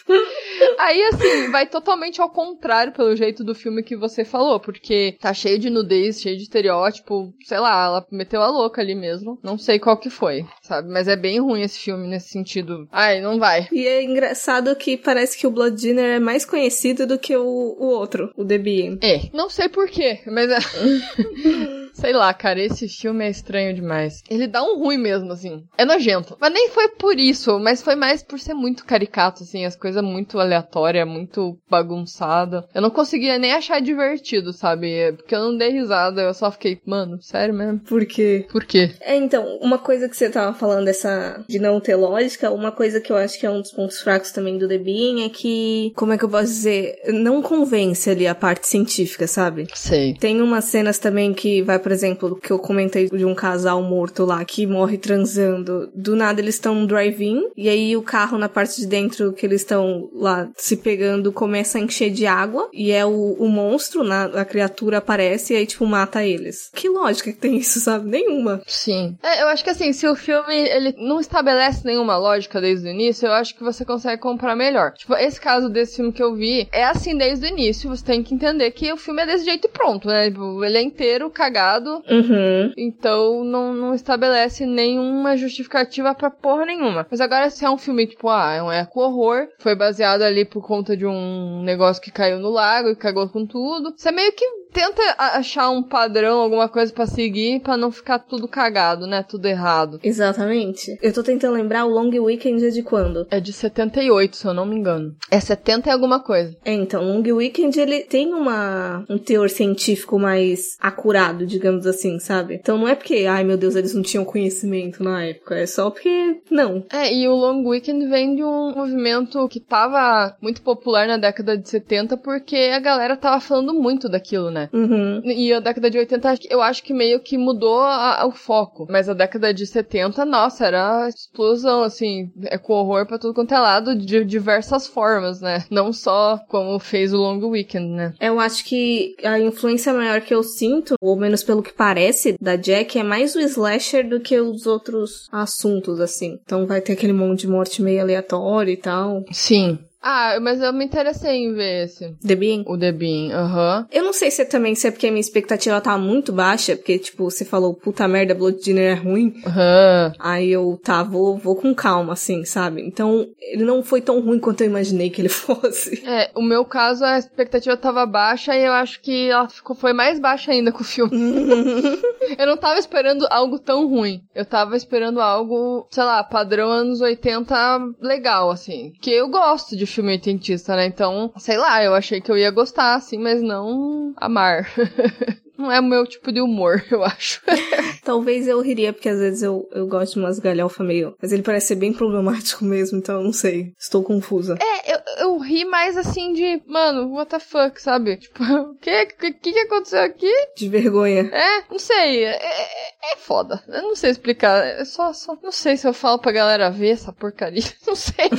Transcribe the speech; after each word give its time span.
Aí, 0.78 1.02
assim, 1.06 1.50
vai 1.50 1.66
totalmente 1.66 2.20
ao 2.20 2.30
contrário 2.30 2.92
pelo 2.92 3.16
jeito 3.16 3.42
do 3.42 3.56
filme 3.56 3.82
que 3.82 3.96
você 3.96 4.24
falou, 4.24 4.60
porque 4.60 5.16
tá 5.20 5.34
cheio 5.34 5.58
de 5.58 5.68
nudez, 5.68 6.20
cheio 6.20 6.36
de 6.36 6.44
estereótipo, 6.44 7.34
sei 7.44 7.58
lá, 7.58 7.86
ela 7.86 8.06
meteu 8.12 8.40
a 8.40 8.48
louca 8.48 8.80
ali 8.80 8.94
mesmo. 8.94 9.36
Não 9.42 9.58
sei 9.58 9.80
qual 9.80 9.96
que 9.96 10.10
foi, 10.10 10.46
sabe? 10.62 10.88
Mas 10.88 11.08
é 11.08 11.16
bem 11.16 11.40
ruim 11.40 11.62
esse 11.62 11.80
filme 11.80 12.06
nesse 12.06 12.28
sentido. 12.28 12.88
Ai, 12.92 13.20
não 13.20 13.38
vai. 13.40 13.66
E 13.72 13.86
é 13.86 14.04
engraçado 14.04 14.74
que 14.76 14.96
parece 14.96 15.36
que 15.36 15.46
o 15.46 15.50
Blood 15.50 15.76
Dinner 15.76 16.16
é 16.16 16.20
mais 16.20 16.44
conhecido 16.44 17.04
do 17.04 17.18
que 17.18 17.36
o, 17.36 17.42
o 17.44 17.86
outro, 17.86 18.32
o 18.36 18.44
The 18.44 18.58
Being. 18.58 18.98
É, 19.02 19.28
não 19.32 19.50
sei 19.50 19.68
porquê, 19.68 20.20
mas 20.26 20.50
é. 20.50 20.58
Sei 21.92 22.12
lá, 22.12 22.32
cara, 22.32 22.60
esse 22.60 22.88
filme 22.88 23.24
é 23.24 23.30
estranho 23.30 23.74
demais. 23.74 24.22
Ele 24.28 24.46
dá 24.46 24.62
um 24.62 24.78
ruim 24.78 24.98
mesmo, 24.98 25.32
assim. 25.32 25.64
É 25.76 25.84
nojento. 25.84 26.36
Mas 26.40 26.52
nem 26.52 26.68
foi 26.70 26.88
por 26.88 27.18
isso, 27.18 27.58
mas 27.58 27.82
foi 27.82 27.94
mais 27.94 28.22
por 28.22 28.38
ser 28.38 28.54
muito 28.54 28.84
caricato, 28.84 29.42
assim, 29.42 29.64
as 29.64 29.76
coisas 29.76 30.02
muito 30.02 30.38
aleatórias, 30.38 31.06
muito 31.06 31.58
bagunçada. 31.68 32.66
Eu 32.74 32.82
não 32.82 32.90
conseguia 32.90 33.38
nem 33.38 33.52
achar 33.52 33.80
divertido, 33.80 34.52
sabe? 34.52 35.12
Porque 35.12 35.34
eu 35.34 35.40
não 35.40 35.56
dei 35.56 35.70
risada, 35.70 36.22
eu 36.22 36.34
só 36.34 36.50
fiquei, 36.50 36.80
mano, 36.86 37.20
sério 37.20 37.54
mesmo? 37.54 37.80
Por 37.80 38.04
quê? 38.06 38.46
Por 38.50 38.64
quê? 38.64 38.92
É, 39.00 39.16
então, 39.16 39.58
uma 39.60 39.78
coisa 39.78 40.08
que 40.08 40.16
você 40.16 40.30
tava 40.30 40.54
falando 40.54 40.86
dessa 40.86 41.44
de 41.48 41.58
não 41.58 41.80
ter 41.80 41.96
lógica, 41.96 42.50
uma 42.50 42.72
coisa 42.72 43.00
que 43.00 43.12
eu 43.12 43.16
acho 43.16 43.38
que 43.38 43.46
é 43.46 43.50
um 43.50 43.60
dos 43.60 43.72
pontos 43.72 44.00
fracos 44.00 44.30
também 44.32 44.58
do 44.58 44.68
The 44.68 44.78
Being 44.78 45.24
é 45.24 45.28
que, 45.28 45.92
como 45.96 46.12
é 46.12 46.18
que 46.18 46.24
eu 46.24 46.28
posso 46.28 46.46
dizer, 46.46 46.98
não 47.08 47.42
convence 47.42 48.08
ali 48.08 48.26
a 48.26 48.34
parte 48.34 48.66
científica, 48.66 49.26
sabe? 49.26 49.66
Sei. 49.74 50.14
Tem 50.14 50.40
umas 50.40 50.64
cenas 50.64 50.98
também 50.98 51.32
que 51.32 51.62
vai, 51.62 51.78
por 51.82 51.92
exemplo, 51.92 52.36
que 52.36 52.50
eu 52.50 52.58
comentei 52.58 53.08
de 53.08 53.24
um 53.24 53.34
casal 53.34 53.82
morto 53.82 54.24
lá 54.24 54.44
que 54.44 54.66
morre 54.66 54.96
transando. 54.96 55.90
Do 55.94 56.16
nada 56.16 56.40
eles 56.40 56.54
estão 56.54 56.74
no 56.74 56.86
drive-in 56.86 57.50
e 57.56 57.68
aí 57.68 57.96
o 57.96 58.02
carro 58.02 58.38
na 58.38 58.48
parte 58.48 58.80
de 58.80 58.86
dentro 58.86 59.32
que 59.32 59.44
eles 59.44 59.62
estão 59.62 60.08
lá 60.14 60.48
se 60.56 60.76
pegando 60.76 61.32
começa 61.32 61.78
a 61.78 61.80
encher 61.80 62.10
de 62.10 62.26
água 62.26 62.68
e 62.72 62.90
é 62.92 63.04
o, 63.04 63.32
o 63.38 63.48
monstro, 63.48 64.02
na, 64.04 64.24
a 64.24 64.44
criatura 64.44 64.98
aparece 64.98 65.52
e 65.52 65.56
aí 65.56 65.66
tipo 65.66 65.86
mata 65.86 66.24
eles. 66.24 66.70
Que 66.74 66.88
lógica 66.88 67.32
que 67.32 67.38
tem 67.38 67.56
isso, 67.56 67.80
sabe? 67.80 68.08
Nenhuma. 68.08 68.62
Sim. 68.66 69.16
É, 69.22 69.42
eu 69.42 69.48
acho 69.48 69.64
que 69.64 69.70
assim, 69.70 69.92
se 69.92 70.06
o 70.06 70.14
filme 70.14 70.54
ele 70.54 70.94
não 70.98 71.20
estabelece 71.20 71.84
nenhuma 71.84 72.16
lógica 72.16 72.60
desde 72.60 72.88
o 72.88 72.90
início, 72.90 73.26
eu 73.26 73.32
acho 73.32 73.54
que 73.54 73.62
você 73.62 73.84
consegue 73.84 74.20
comprar 74.20 74.54
melhor. 74.54 74.92
Tipo, 74.92 75.14
esse 75.14 75.40
caso 75.40 75.68
desse 75.68 75.96
filme 75.96 76.12
que 76.12 76.22
eu 76.22 76.34
vi 76.34 76.68
é 76.72 76.84
assim 76.84 77.16
desde 77.16 77.46
o 77.46 77.48
início. 77.48 77.90
Você 77.90 78.04
tem 78.04 78.22
que 78.22 78.34
entender 78.34 78.70
que 78.70 78.92
o 78.92 78.96
filme 78.96 79.22
é 79.22 79.26
desse 79.26 79.44
jeito 79.44 79.66
e 79.66 79.70
pronto, 79.70 80.08
né? 80.08 80.30
Tipo, 80.30 80.64
Ele 80.64 80.78
é 80.78 80.82
inteiro 80.82 81.30
cagado. 81.30 81.71
Uhum. 81.80 82.72
Então 82.76 83.44
não, 83.44 83.74
não 83.74 83.94
estabelece 83.94 84.66
nenhuma 84.66 85.36
justificativa 85.36 86.14
pra 86.14 86.30
porra 86.30 86.66
nenhuma. 86.66 87.06
Mas 87.10 87.20
agora 87.20 87.50
se 87.50 87.64
é 87.64 87.70
um 87.70 87.78
filme 87.78 88.06
tipo, 88.06 88.28
ah, 88.28 88.52
é 88.52 88.62
um 88.62 88.72
eco-horror, 88.72 89.48
foi 89.58 89.74
baseado 89.74 90.22
ali 90.22 90.44
por 90.44 90.66
conta 90.66 90.96
de 90.96 91.06
um 91.06 91.62
negócio 91.62 92.02
que 92.02 92.10
caiu 92.10 92.38
no 92.38 92.50
lago 92.50 92.88
e 92.88 92.96
cagou 92.96 93.28
com 93.28 93.46
tudo. 93.46 93.94
Você 93.96 94.10
meio 94.10 94.32
que 94.32 94.44
tenta 94.72 95.02
achar 95.18 95.70
um 95.70 95.82
padrão, 95.82 96.40
alguma 96.40 96.68
coisa 96.68 96.92
pra 96.92 97.06
seguir, 97.06 97.60
pra 97.60 97.76
não 97.76 97.92
ficar 97.92 98.18
tudo 98.18 98.48
cagado, 98.48 99.06
né? 99.06 99.22
Tudo 99.22 99.46
errado. 99.46 100.00
Exatamente. 100.02 100.98
Eu 101.02 101.12
tô 101.12 101.22
tentando 101.22 101.54
lembrar 101.54 101.84
o 101.84 101.90
Long 101.90 102.10
Weekend 102.10 102.64
é 102.64 102.70
de 102.70 102.82
quando? 102.82 103.26
É 103.30 103.38
de 103.38 103.52
78, 103.52 104.36
se 104.36 104.46
eu 104.46 104.54
não 104.54 104.66
me 104.66 104.76
engano. 104.76 105.14
É 105.30 105.38
70 105.38 105.88
e 105.88 105.92
alguma 105.92 106.20
coisa. 106.20 106.56
É, 106.64 106.72
então, 106.72 107.04
Long 107.04 107.22
Weekend 107.22 107.78
ele 107.78 108.00
tem 108.00 108.32
uma 108.32 109.04
um 109.08 109.18
teor 109.18 109.50
científico 109.50 110.18
mais 110.18 110.76
acurado, 110.80 111.46
digamos 111.46 111.61
assim, 111.68 112.18
sabe? 112.18 112.54
Então 112.54 112.78
não 112.78 112.88
é 112.88 112.94
porque, 112.94 113.26
ai 113.28 113.44
meu 113.44 113.56
Deus, 113.56 113.74
eles 113.76 113.94
não 113.94 114.02
tinham 114.02 114.24
conhecimento 114.24 115.02
na 115.02 115.24
época, 115.24 115.56
é 115.56 115.66
só 115.66 115.90
porque 115.90 116.40
não. 116.50 116.84
É, 116.92 117.12
e 117.14 117.28
o 117.28 117.34
Long 117.34 117.64
Weekend 117.66 118.06
vem 118.06 118.34
de 118.36 118.42
um 118.44 118.72
movimento 118.74 119.48
que 119.48 119.60
tava 119.60 120.36
muito 120.40 120.62
popular 120.62 121.06
na 121.06 121.16
década 121.16 121.56
de 121.56 121.68
70 121.68 122.16
porque 122.16 122.56
a 122.74 122.78
galera 122.78 123.16
tava 123.16 123.40
falando 123.40 123.74
muito 123.74 124.08
daquilo, 124.08 124.50
né? 124.50 124.68
Uhum. 124.72 125.20
E 125.24 125.52
a 125.52 125.60
década 125.60 125.90
de 125.90 125.98
80, 125.98 126.34
eu 126.50 126.60
acho 126.62 126.82
que 126.82 126.92
meio 126.92 127.20
que 127.20 127.36
mudou 127.38 127.80
a- 127.80 128.24
o 128.26 128.32
foco. 128.32 128.86
Mas 128.90 129.08
a 129.08 129.14
década 129.14 129.52
de 129.52 129.66
70, 129.66 130.24
nossa, 130.24 130.66
era 130.66 131.08
explosão, 131.08 131.82
assim, 131.82 132.30
é 132.44 132.58
com 132.58 132.72
horror 132.74 133.06
pra 133.06 133.18
tudo 133.18 133.34
quanto 133.34 133.54
é 133.54 133.58
lado, 133.58 133.94
de 133.94 134.24
diversas 134.24 134.86
formas, 134.86 135.40
né? 135.40 135.64
Não 135.70 135.92
só 135.92 136.38
como 136.48 136.78
fez 136.78 137.12
o 137.12 137.18
Long 137.18 137.38
Weekend, 137.46 137.88
né? 137.88 138.14
Eu 138.20 138.38
acho 138.40 138.64
que 138.64 139.14
a 139.24 139.38
influência 139.38 139.92
maior 139.92 140.20
que 140.20 140.34
eu 140.34 140.42
sinto, 140.42 140.94
ou 141.00 141.16
menos 141.16 141.42
pelo 141.42 141.51
que 141.60 141.72
parece, 141.72 142.36
da 142.40 142.54
Jack 142.54 142.96
é 142.96 143.02
mais 143.02 143.34
o 143.34 143.40
slasher 143.40 144.08
do 144.08 144.20
que 144.20 144.40
os 144.40 144.64
outros 144.64 145.26
assuntos, 145.32 145.98
assim. 145.98 146.38
Então 146.44 146.66
vai 146.66 146.80
ter 146.80 146.92
aquele 146.92 147.12
monte 147.12 147.40
de 147.40 147.48
morte 147.48 147.82
meio 147.82 148.00
aleatório 148.00 148.72
e 148.72 148.76
tal. 148.76 149.24
Sim. 149.32 149.80
Ah, 150.02 150.38
mas 150.40 150.60
eu 150.60 150.72
me 150.72 150.84
interessei 150.84 151.36
em 151.36 151.54
ver 151.54 151.84
esse. 151.84 152.12
The 152.26 152.34
Being. 152.34 152.64
O 152.66 152.76
The 152.76 152.90
Bean, 152.90 153.32
aham. 153.32 153.86
Eu 153.92 154.02
não 154.02 154.12
sei 154.12 154.30
se 154.30 154.42
é 154.42 154.44
também 154.44 154.74
se 154.74 154.88
é 154.88 154.90
porque 154.90 155.06
a 155.06 155.10
minha 155.10 155.20
expectativa 155.20 155.80
tá 155.80 155.96
muito 155.96 156.32
baixa, 156.32 156.76
porque, 156.76 156.98
tipo, 156.98 157.30
você 157.30 157.44
falou, 157.44 157.72
puta 157.72 158.08
merda, 158.08 158.34
Blood 158.34 158.60
Dinner 158.60 158.96
é 158.98 159.00
ruim. 159.00 159.34
Aham. 159.46 160.12
Aí 160.18 160.50
eu, 160.50 160.80
tá, 160.82 161.02
vou, 161.04 161.36
vou 161.36 161.54
com 161.54 161.72
calma, 161.72 162.14
assim, 162.14 162.44
sabe? 162.44 162.82
Então, 162.82 163.28
ele 163.40 163.64
não 163.64 163.82
foi 163.82 164.00
tão 164.00 164.20
ruim 164.20 164.40
quanto 164.40 164.62
eu 164.62 164.66
imaginei 164.66 165.08
que 165.08 165.20
ele 165.20 165.28
fosse. 165.30 166.02
É, 166.04 166.30
o 166.34 166.42
meu 166.42 166.64
caso, 166.64 167.04
a 167.04 167.18
expectativa 167.18 167.76
tava 167.76 168.04
baixa 168.04 168.56
e 168.56 168.64
eu 168.64 168.72
acho 168.72 169.00
que 169.00 169.30
ela 169.30 169.48
ficou, 169.48 169.76
foi 169.76 169.92
mais 169.92 170.18
baixa 170.18 170.50
ainda 170.50 170.72
com 170.72 170.80
o 170.80 170.84
filme. 170.84 171.12
eu 172.36 172.46
não 172.46 172.56
tava 172.56 172.80
esperando 172.80 173.24
algo 173.30 173.58
tão 173.58 173.86
ruim. 173.88 174.20
Eu 174.34 174.44
tava 174.44 174.76
esperando 174.76 175.20
algo, 175.20 175.86
sei 175.90 176.02
lá, 176.02 176.24
padrão 176.24 176.70
anos 176.70 177.00
80 177.00 177.54
legal, 178.00 178.50
assim. 178.50 178.92
Que 179.00 179.10
eu 179.12 179.28
gosto 179.28 179.76
de 179.76 179.91
filme 179.94 180.12
oitentista, 180.12 180.76
né? 180.76 180.86
Então, 180.86 181.32
sei 181.36 181.56
lá, 181.56 181.82
eu 181.82 181.94
achei 181.94 182.20
que 182.20 182.30
eu 182.30 182.38
ia 182.38 182.50
gostar, 182.50 182.94
assim, 182.94 183.18
mas 183.18 183.42
não 183.42 184.12
amar. 184.16 184.68
Não 185.62 185.70
é 185.70 185.78
o 185.78 185.84
meu 185.84 186.04
tipo 186.04 186.32
de 186.32 186.40
humor, 186.40 186.84
eu 186.90 187.04
acho. 187.04 187.40
Talvez 188.02 188.48
eu 188.48 188.60
riria, 188.60 188.92
porque 188.92 189.08
às 189.08 189.20
vezes 189.20 189.42
eu, 189.44 189.68
eu 189.70 189.86
gosto 189.86 190.14
de 190.14 190.18
umas 190.18 190.40
galhofa 190.40 190.82
meio. 190.82 191.14
Mas 191.22 191.30
ele 191.30 191.44
parece 191.44 191.68
ser 191.68 191.76
bem 191.76 191.92
problemático 191.92 192.64
mesmo, 192.66 192.98
então 192.98 193.18
eu 193.18 193.22
não 193.22 193.32
sei. 193.32 193.72
Estou 193.78 194.02
confusa. 194.02 194.58
É, 194.60 194.92
eu, 194.92 194.98
eu 195.18 195.38
ri 195.38 195.64
mais 195.64 195.96
assim 195.96 196.32
de, 196.32 196.60
mano, 196.66 197.12
what 197.12 197.30
the 197.30 197.38
fuck, 197.38 197.80
sabe? 197.80 198.16
Tipo, 198.16 198.42
o 198.42 198.74
que, 198.74 199.06
que 199.06 199.32
que 199.32 199.58
aconteceu 199.60 200.00
aqui? 200.00 200.32
De 200.56 200.68
vergonha. 200.68 201.30
É, 201.32 201.62
não 201.70 201.78
sei, 201.78 202.24
é, 202.24 202.34
é, 202.34 203.12
é 203.12 203.16
foda. 203.18 203.62
Eu 203.68 203.82
não 203.82 203.94
sei 203.94 204.10
explicar, 204.10 204.66
é 204.66 204.84
só, 204.84 205.12
só, 205.12 205.38
não 205.40 205.52
sei 205.52 205.76
se 205.76 205.86
eu 205.86 205.94
falo 205.94 206.18
pra 206.18 206.32
galera 206.32 206.70
ver 206.70 206.90
essa 206.90 207.12
porcaria, 207.12 207.62
não 207.86 207.94
sei. 207.94 208.30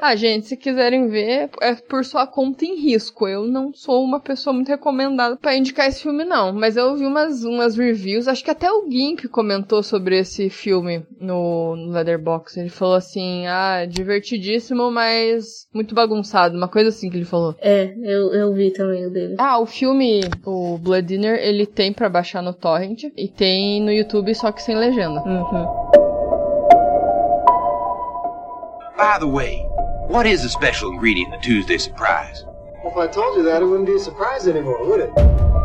Ah, 0.00 0.14
gente, 0.14 0.46
se 0.46 0.56
quiserem 0.56 1.08
ver, 1.08 1.50
é 1.60 1.74
por 1.74 2.04
sua 2.04 2.26
conta 2.26 2.64
em 2.64 2.76
risco. 2.76 3.26
Eu 3.26 3.44
não 3.44 3.72
sou 3.72 4.04
uma 4.04 4.20
pessoa 4.20 4.52
muito 4.52 4.68
recomendada 4.68 5.36
para 5.36 5.56
indicar 5.56 5.88
esse 5.88 5.95
filme, 6.02 6.24
não. 6.24 6.52
Mas 6.52 6.76
eu 6.76 6.94
vi 6.96 7.06
umas, 7.06 7.44
umas 7.44 7.76
reviews, 7.76 8.28
acho 8.28 8.44
que 8.44 8.50
até 8.50 8.70
o 8.70 8.88
Gimp 8.90 9.26
comentou 9.30 9.82
sobre 9.82 10.18
esse 10.18 10.48
filme 10.50 11.04
no, 11.20 11.76
no 11.76 11.92
Leatherbox. 11.92 12.56
Ele 12.56 12.68
falou 12.68 12.94
assim: 12.94 13.46
ah, 13.46 13.86
divertidíssimo, 13.86 14.90
mas 14.90 15.66
muito 15.72 15.94
bagunçado. 15.94 16.56
Uma 16.56 16.68
coisa 16.68 16.88
assim 16.90 17.10
que 17.10 17.16
ele 17.16 17.24
falou. 17.24 17.54
É, 17.60 17.94
eu, 18.02 18.32
eu 18.32 18.52
vi 18.52 18.72
também 18.72 19.06
o 19.06 19.10
dele. 19.10 19.36
Ah, 19.38 19.58
o 19.58 19.66
filme, 19.66 20.20
o 20.44 20.78
Blood 20.78 21.06
Dinner, 21.06 21.38
ele 21.38 21.66
tem 21.66 21.92
para 21.92 22.08
baixar 22.08 22.42
no 22.42 22.52
Torrent 22.52 23.04
e 23.16 23.28
tem 23.28 23.82
no 23.82 23.92
YouTube, 23.92 24.34
só 24.34 24.52
que 24.52 24.62
sem 24.62 24.76
legenda. 24.76 25.22
Uhum. 25.22 26.06
By 28.96 29.18
the 29.18 29.26
way, 29.26 29.66
what 30.08 30.26
is 30.26 30.42
the 30.42 30.48
special 30.48 30.92
ingredient 30.92 31.28
in 31.28 31.38
the 31.38 31.42
Tuesday 31.42 31.78
surprise? 31.78 32.44
Well, 32.82 32.92
if 32.92 32.96
I 32.96 33.12
told 33.12 33.36
you 33.36 33.42
that, 33.44 33.62
it 33.62 33.66
wouldn't 33.66 33.86
be 33.86 33.96
a 33.96 33.98
surprise 33.98 34.46
anymore, 34.48 34.86
would 34.86 35.00
it? 35.00 35.55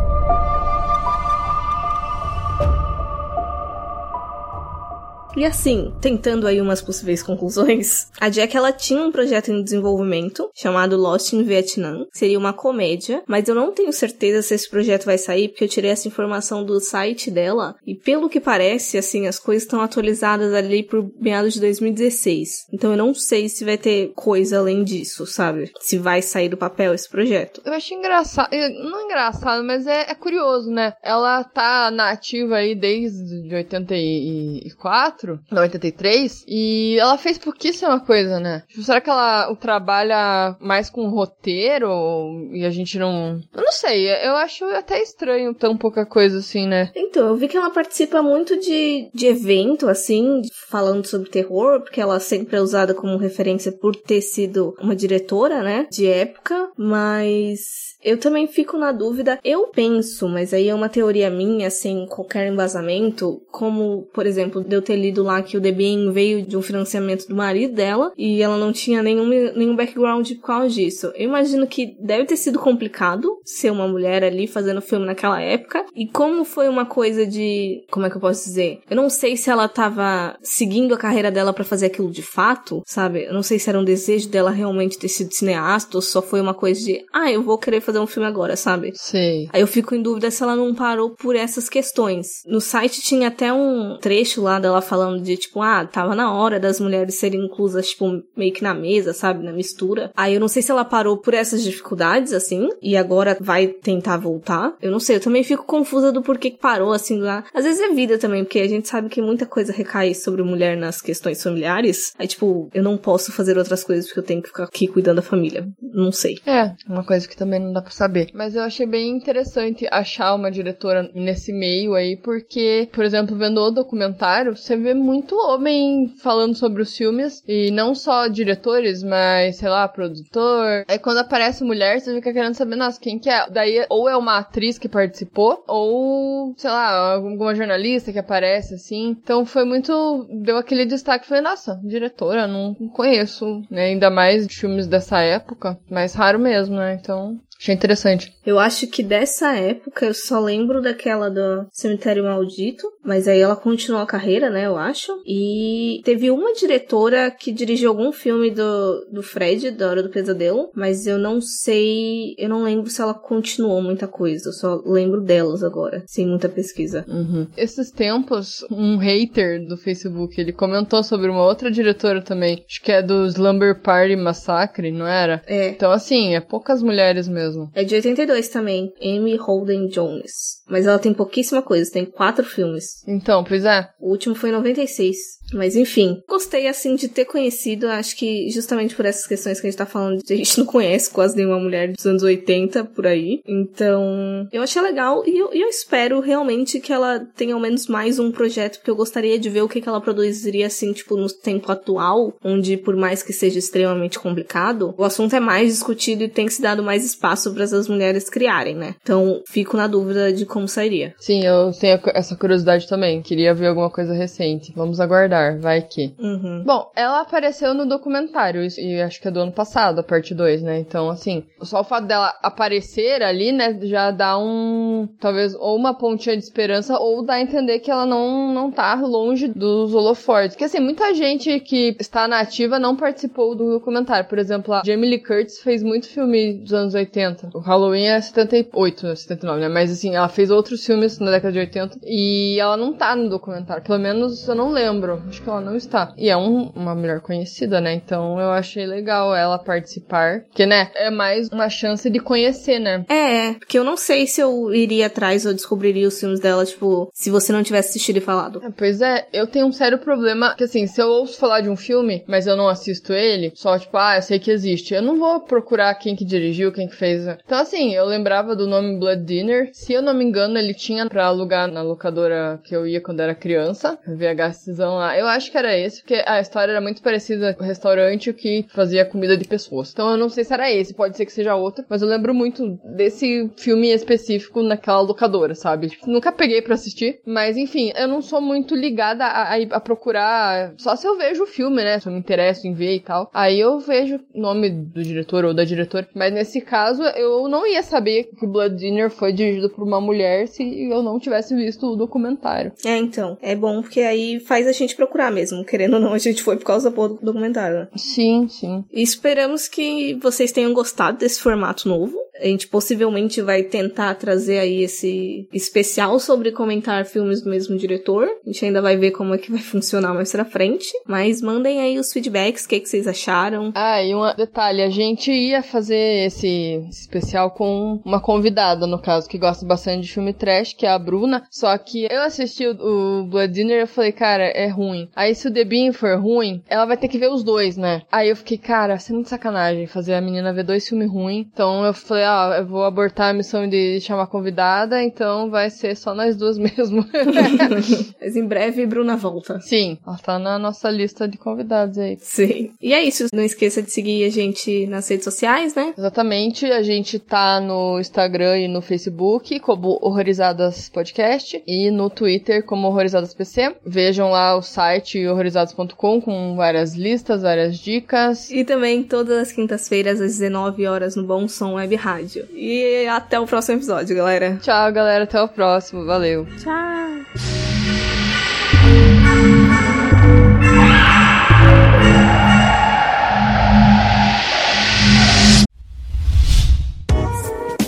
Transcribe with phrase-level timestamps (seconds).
[5.34, 10.50] E assim, tentando aí umas possíveis conclusões, a Jack ela tinha um projeto em desenvolvimento
[10.54, 15.06] chamado Lost in Vietnam, seria uma comédia, mas eu não tenho certeza se esse projeto
[15.06, 19.26] vai sair porque eu tirei essa informação do site dela e pelo que parece, assim,
[19.26, 22.66] as coisas estão atualizadas ali por meados de 2016.
[22.70, 25.72] Então eu não sei se vai ter coisa além disso, sabe?
[25.80, 27.62] Se vai sair do papel esse projeto.
[27.64, 30.92] Eu acho engraçado, não engraçado, mas é, é curioso, né?
[31.02, 38.62] Ela tá na ativa aí desde 84 94, 83, e ela fez pouquíssima coisa, né?
[38.68, 43.40] Tipo, será que ela trabalha mais com roteiro e a gente não.
[43.54, 46.90] Eu não sei, eu acho até estranho tão pouca coisa assim, né?
[46.94, 52.00] Então, eu vi que ela participa muito de, de evento, assim, falando sobre terror, porque
[52.00, 55.86] ela sempre é usada como referência por ter sido uma diretora, né?
[55.90, 59.38] De época, mas eu também fico na dúvida.
[59.44, 64.74] Eu penso, mas aí é uma teoria minha, sem qualquer embasamento, como, por exemplo, de
[64.74, 68.42] eu ter lido lá que o Bean veio de um financiamento do marido dela e
[68.42, 71.12] ela não tinha nenhum, nenhum background por causa disso.
[71.14, 75.84] Eu imagino que deve ter sido complicado ser uma mulher ali fazendo filme naquela época.
[75.94, 77.84] E como foi uma coisa de.
[77.90, 78.80] Como é que eu posso dizer?
[78.90, 82.82] Eu não sei se ela tava seguindo a carreira dela para fazer aquilo de fato,
[82.86, 83.24] sabe?
[83.24, 86.40] Eu não sei se era um desejo dela realmente ter sido cineasta ou só foi
[86.40, 87.04] uma coisa de.
[87.12, 88.92] Ah, eu vou querer fazer fazer um filme agora, sabe?
[88.94, 89.48] Sei.
[89.52, 92.42] Aí eu fico em dúvida se ela não parou por essas questões.
[92.46, 96.58] No site tinha até um trecho lá dela falando de tipo, ah, tava na hora
[96.58, 99.44] das mulheres serem inclusas, tipo, meio que na mesa, sabe?
[99.44, 100.10] Na mistura.
[100.16, 104.16] Aí eu não sei se ela parou por essas dificuldades, assim, e agora vai tentar
[104.16, 104.74] voltar.
[104.80, 107.44] Eu não sei, eu também fico confusa do porquê que parou, assim, lá.
[107.54, 110.76] Às vezes é vida também, porque a gente sabe que muita coisa recai sobre mulher
[110.76, 112.12] nas questões familiares.
[112.18, 115.16] Aí, tipo, eu não posso fazer outras coisas porque eu tenho que ficar aqui cuidando
[115.16, 115.68] da família.
[115.80, 116.38] Não sei.
[116.46, 118.30] É, uma coisa que também não dá pra saber.
[118.34, 123.60] Mas eu achei bem interessante achar uma diretora nesse meio aí, porque, por exemplo, vendo
[123.60, 129.56] o documentário, você vê muito homem falando sobre os filmes, e não só diretores, mas,
[129.56, 130.84] sei lá, produtor.
[130.88, 133.48] Aí quando aparece mulher, você fica querendo saber, nossa, quem que é?
[133.50, 139.16] Daí, ou é uma atriz que participou, ou, sei lá, alguma jornalista que aparece, assim.
[139.22, 140.26] Então foi muito.
[140.30, 141.26] Deu aquele destaque.
[141.26, 143.86] Falei, nossa, diretora, não conheço, né?
[143.86, 145.78] Ainda mais filmes dessa época.
[145.90, 146.98] Mais raro mesmo, né?
[147.00, 148.34] Então, Achei interessante.
[148.44, 153.54] Eu acho que dessa época eu só lembro daquela do Cemitério Maldito, mas aí ela
[153.54, 155.12] continuou a carreira, né, eu acho.
[155.24, 160.70] E teve uma diretora que dirigiu algum filme do, do Fred, da Hora do Pesadelo,
[160.74, 165.20] mas eu não sei, eu não lembro se ela continuou muita coisa, eu só lembro
[165.20, 167.04] delas agora, sem muita pesquisa.
[167.06, 167.46] Uhum.
[167.56, 172.90] Esses tempos, um hater do Facebook, ele comentou sobre uma outra diretora também, acho que
[172.90, 175.40] é do Slumber Party Massacre, não era?
[175.46, 175.68] É.
[175.68, 177.70] Então, assim, é poucas mulheres mesmo mesmo.
[177.74, 180.62] É de 82 também, Amy Holden Jones.
[180.68, 183.06] Mas ela tem pouquíssima coisa, tem quatro filmes.
[183.06, 183.88] Então, pois é.
[184.00, 185.16] O último foi em 96.
[185.52, 189.70] Mas enfim, gostei assim de ter conhecido, acho que justamente por essas questões que a
[189.70, 193.40] gente tá falando, a gente não conhece quase nenhuma mulher dos anos 80 por aí.
[193.46, 198.18] Então, eu achei legal e eu, eu espero realmente que ela tenha ao menos mais
[198.18, 201.28] um projeto, porque eu gostaria de ver o que, que ela produziria assim, tipo, no
[201.28, 206.28] tempo atual, onde por mais que seja extremamente complicado, o assunto é mais discutido e
[206.28, 208.94] tem que se dado mais espaço para essas mulheres criarem, né?
[209.02, 211.14] Então, fico na dúvida de como sairia.
[211.18, 213.22] Sim, eu tenho essa curiosidade também.
[213.22, 214.72] Queria ver alguma coisa recente.
[214.74, 216.14] Vamos aguardar vai que.
[216.18, 216.62] Uhum.
[216.64, 220.62] Bom, ela apareceu no documentário, e acho que é do ano passado, a parte 2,
[220.62, 220.78] né?
[220.78, 225.08] Então, assim, só o fato dela aparecer ali, né, já dá um.
[225.20, 228.94] Talvez, ou uma pontinha de esperança, ou dá a entender que ela não, não tá
[228.94, 230.54] longe dos holofortes.
[230.54, 234.28] Porque, assim, muita gente que está na ativa não participou do documentário.
[234.28, 237.50] Por exemplo, a Jamie Lee Curtis fez muito filme dos anos 80.
[237.54, 239.68] O Halloween é 78, 79, né?
[239.68, 243.28] Mas, assim, ela fez outros filmes na década de 80 e ela não tá no
[243.28, 243.82] documentário.
[243.82, 246.12] Pelo menos eu não lembro acho que ela não está.
[246.16, 247.94] E é um, uma mulher conhecida, né?
[247.94, 250.44] Então eu achei legal ela participar.
[250.54, 253.04] Que, né, é mais uma chance de conhecer, né?
[253.08, 257.10] É, porque eu não sei se eu iria atrás ou descobriria os filmes dela, tipo,
[257.14, 258.62] se você não tivesse assistido e falado.
[258.62, 261.70] É, pois é, eu tenho um sério problema que, assim, se eu ouço falar de
[261.70, 265.02] um filme, mas eu não assisto ele, só tipo, ah, eu sei que existe, eu
[265.02, 267.26] não vou procurar quem que dirigiu, quem que fez.
[267.26, 269.70] Então, assim, eu lembrava do nome Blood Dinner.
[269.72, 273.20] Se eu não me engano, ele tinha pra alugar na locadora que eu ia quando
[273.20, 275.16] era criança, VHSzão lá.
[275.21, 278.66] Eu acho que era esse, porque a história era muito parecida com o restaurante que
[278.74, 279.90] fazia comida de pessoas.
[279.92, 282.34] Então, eu não sei se era esse, pode ser que seja outro, mas eu lembro
[282.34, 285.88] muito desse filme específico naquela locadora, sabe?
[285.88, 289.80] Tipo, nunca peguei para assistir, mas enfim, eu não sou muito ligada a, a, a,
[289.80, 290.74] procurar.
[290.76, 291.98] Só se eu vejo o filme, né?
[291.98, 293.30] Se eu me interesso em ver e tal.
[293.32, 296.08] Aí eu vejo o nome do diretor ou da diretora.
[296.14, 300.48] Mas nesse caso, eu não ia saber que Blood Dinner foi dirigido por uma mulher
[300.48, 302.72] se eu não tivesse visto o documentário.
[302.84, 303.38] É, então.
[303.40, 305.64] É bom porque aí faz a gente procurar mesmo.
[305.64, 307.88] Querendo ou não, a gente foi por causa do documentário.
[307.96, 308.84] Sim, sim.
[308.92, 312.22] E esperamos que vocês tenham gostado desse formato novo.
[312.40, 318.24] A gente possivelmente vai tentar trazer aí esse especial sobre comentar filmes do mesmo diretor.
[318.24, 320.88] A gente ainda vai ver como é que vai funcionar mais pra frente.
[321.06, 323.70] Mas mandem aí os feedbacks, o que, que vocês acharam.
[323.74, 329.28] Ah, e um detalhe, a gente ia fazer esse especial com uma convidada, no caso,
[329.28, 331.44] que gosta bastante de filme trash, que é a Bruna.
[331.50, 334.91] Só que eu assisti o Blood Dinner e eu falei, cara, é ruim.
[335.14, 338.02] Aí se o The Bean for ruim, ela vai ter que ver os dois, né?
[338.10, 341.46] Aí eu fiquei, cara, sendo de sacanagem fazer a menina ver dois filmes ruins.
[341.52, 345.96] Então eu falei, ah, eu vou abortar a missão de chamar convidada, então vai ser
[345.96, 347.04] só nós duas mesmo.
[348.20, 349.60] Mas em breve Bruna volta.
[349.60, 352.16] Sim, ela tá na nossa lista de convidados aí.
[352.20, 352.72] Sim.
[352.80, 355.94] E é isso, não esqueça de seguir a gente nas redes sociais, né?
[355.96, 362.64] Exatamente, a gente tá no Instagram e no Facebook como Horrorizadas Podcast e no Twitter
[362.64, 363.76] como Horrorizadas PC.
[363.84, 364.81] Vejam lá o site
[365.28, 368.50] horrorizados.com com várias listas, várias dicas.
[368.50, 372.46] E também todas as quintas-feiras às 19 horas no Bom Som Web Rádio.
[372.52, 374.58] E até o próximo episódio, galera.
[374.60, 375.24] Tchau, galera.
[375.24, 376.04] Até o próximo.
[376.04, 376.46] Valeu.
[376.58, 377.81] Tchau.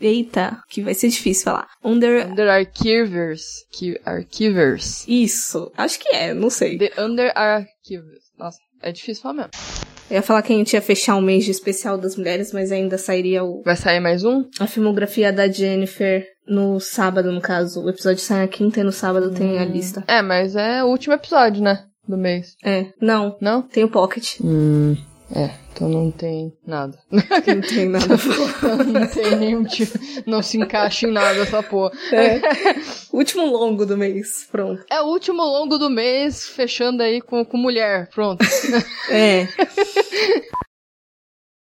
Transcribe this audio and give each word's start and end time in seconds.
Eita, 0.00 0.58
que 0.68 0.82
vai 0.82 0.94
ser 0.94 1.08
difícil 1.08 1.44
falar. 1.44 1.68
Under... 1.82 2.26
Under 2.30 2.48
Archivers. 2.48 3.44
Archivers. 4.04 5.04
Isso. 5.08 5.72
Acho 5.76 5.98
que 5.98 6.08
é, 6.08 6.34
não 6.34 6.50
sei. 6.50 6.78
The 6.78 6.92
Under 6.98 7.32
Archivers. 7.34 8.24
Nossa, 8.38 8.58
é 8.82 8.92
difícil 8.92 9.22
falar 9.22 9.34
mesmo. 9.34 9.50
Eu 10.10 10.16
ia 10.16 10.22
falar 10.22 10.42
que 10.42 10.52
a 10.52 10.56
gente 10.56 10.74
ia 10.74 10.82
fechar 10.82 11.16
um 11.16 11.22
mês 11.22 11.44
de 11.44 11.50
especial 11.50 11.96
das 11.96 12.16
mulheres, 12.16 12.52
mas 12.52 12.70
ainda 12.70 12.98
sairia 12.98 13.42
o. 13.42 13.62
Vai 13.62 13.74
sair 13.74 14.00
mais 14.00 14.22
um? 14.22 14.44
A 14.60 14.66
filmografia 14.66 15.32
da 15.32 15.48
Jennifer 15.48 16.26
no 16.46 16.78
sábado, 16.78 17.32
no 17.32 17.40
caso. 17.40 17.82
O 17.82 17.88
episódio 17.88 18.20
sai 18.20 18.40
na 18.40 18.48
quinta 18.48 18.80
e 18.80 18.84
no 18.84 18.92
sábado 18.92 19.30
hum. 19.30 19.34
tem 19.34 19.58
a 19.58 19.64
lista. 19.64 20.04
É, 20.06 20.20
mas 20.20 20.54
é 20.56 20.84
o 20.84 20.88
último 20.88 21.14
episódio, 21.14 21.62
né? 21.62 21.86
Do 22.06 22.18
mês. 22.18 22.54
É. 22.62 22.86
Não. 23.00 23.36
Não? 23.40 23.62
Tem 23.62 23.82
o 23.82 23.88
Pocket. 23.88 24.38
Hum. 24.42 24.94
É, 25.34 25.50
então 25.72 25.88
não 25.88 26.12
tem 26.12 26.56
nada. 26.64 26.96
Não 27.10 27.60
tem 27.60 27.88
nada. 27.88 28.06
não 28.86 29.06
tem 29.08 29.36
nenhum 29.36 29.64
tipo. 29.64 29.98
Não 30.24 30.40
se 30.40 30.56
encaixa 30.56 31.08
em 31.08 31.10
nada 31.10 31.40
essa 31.40 31.60
porra. 31.60 31.90
É. 32.12 32.40
último 33.12 33.44
longo 33.44 33.84
do 33.84 33.96
mês, 33.96 34.46
pronto. 34.50 34.84
É 34.88 35.00
o 35.00 35.06
último 35.06 35.42
longo 35.42 35.76
do 35.76 35.90
mês, 35.90 36.46
fechando 36.46 37.02
aí 37.02 37.20
com, 37.20 37.44
com 37.44 37.56
mulher, 37.56 38.08
pronto. 38.14 38.44
É. 39.10 39.48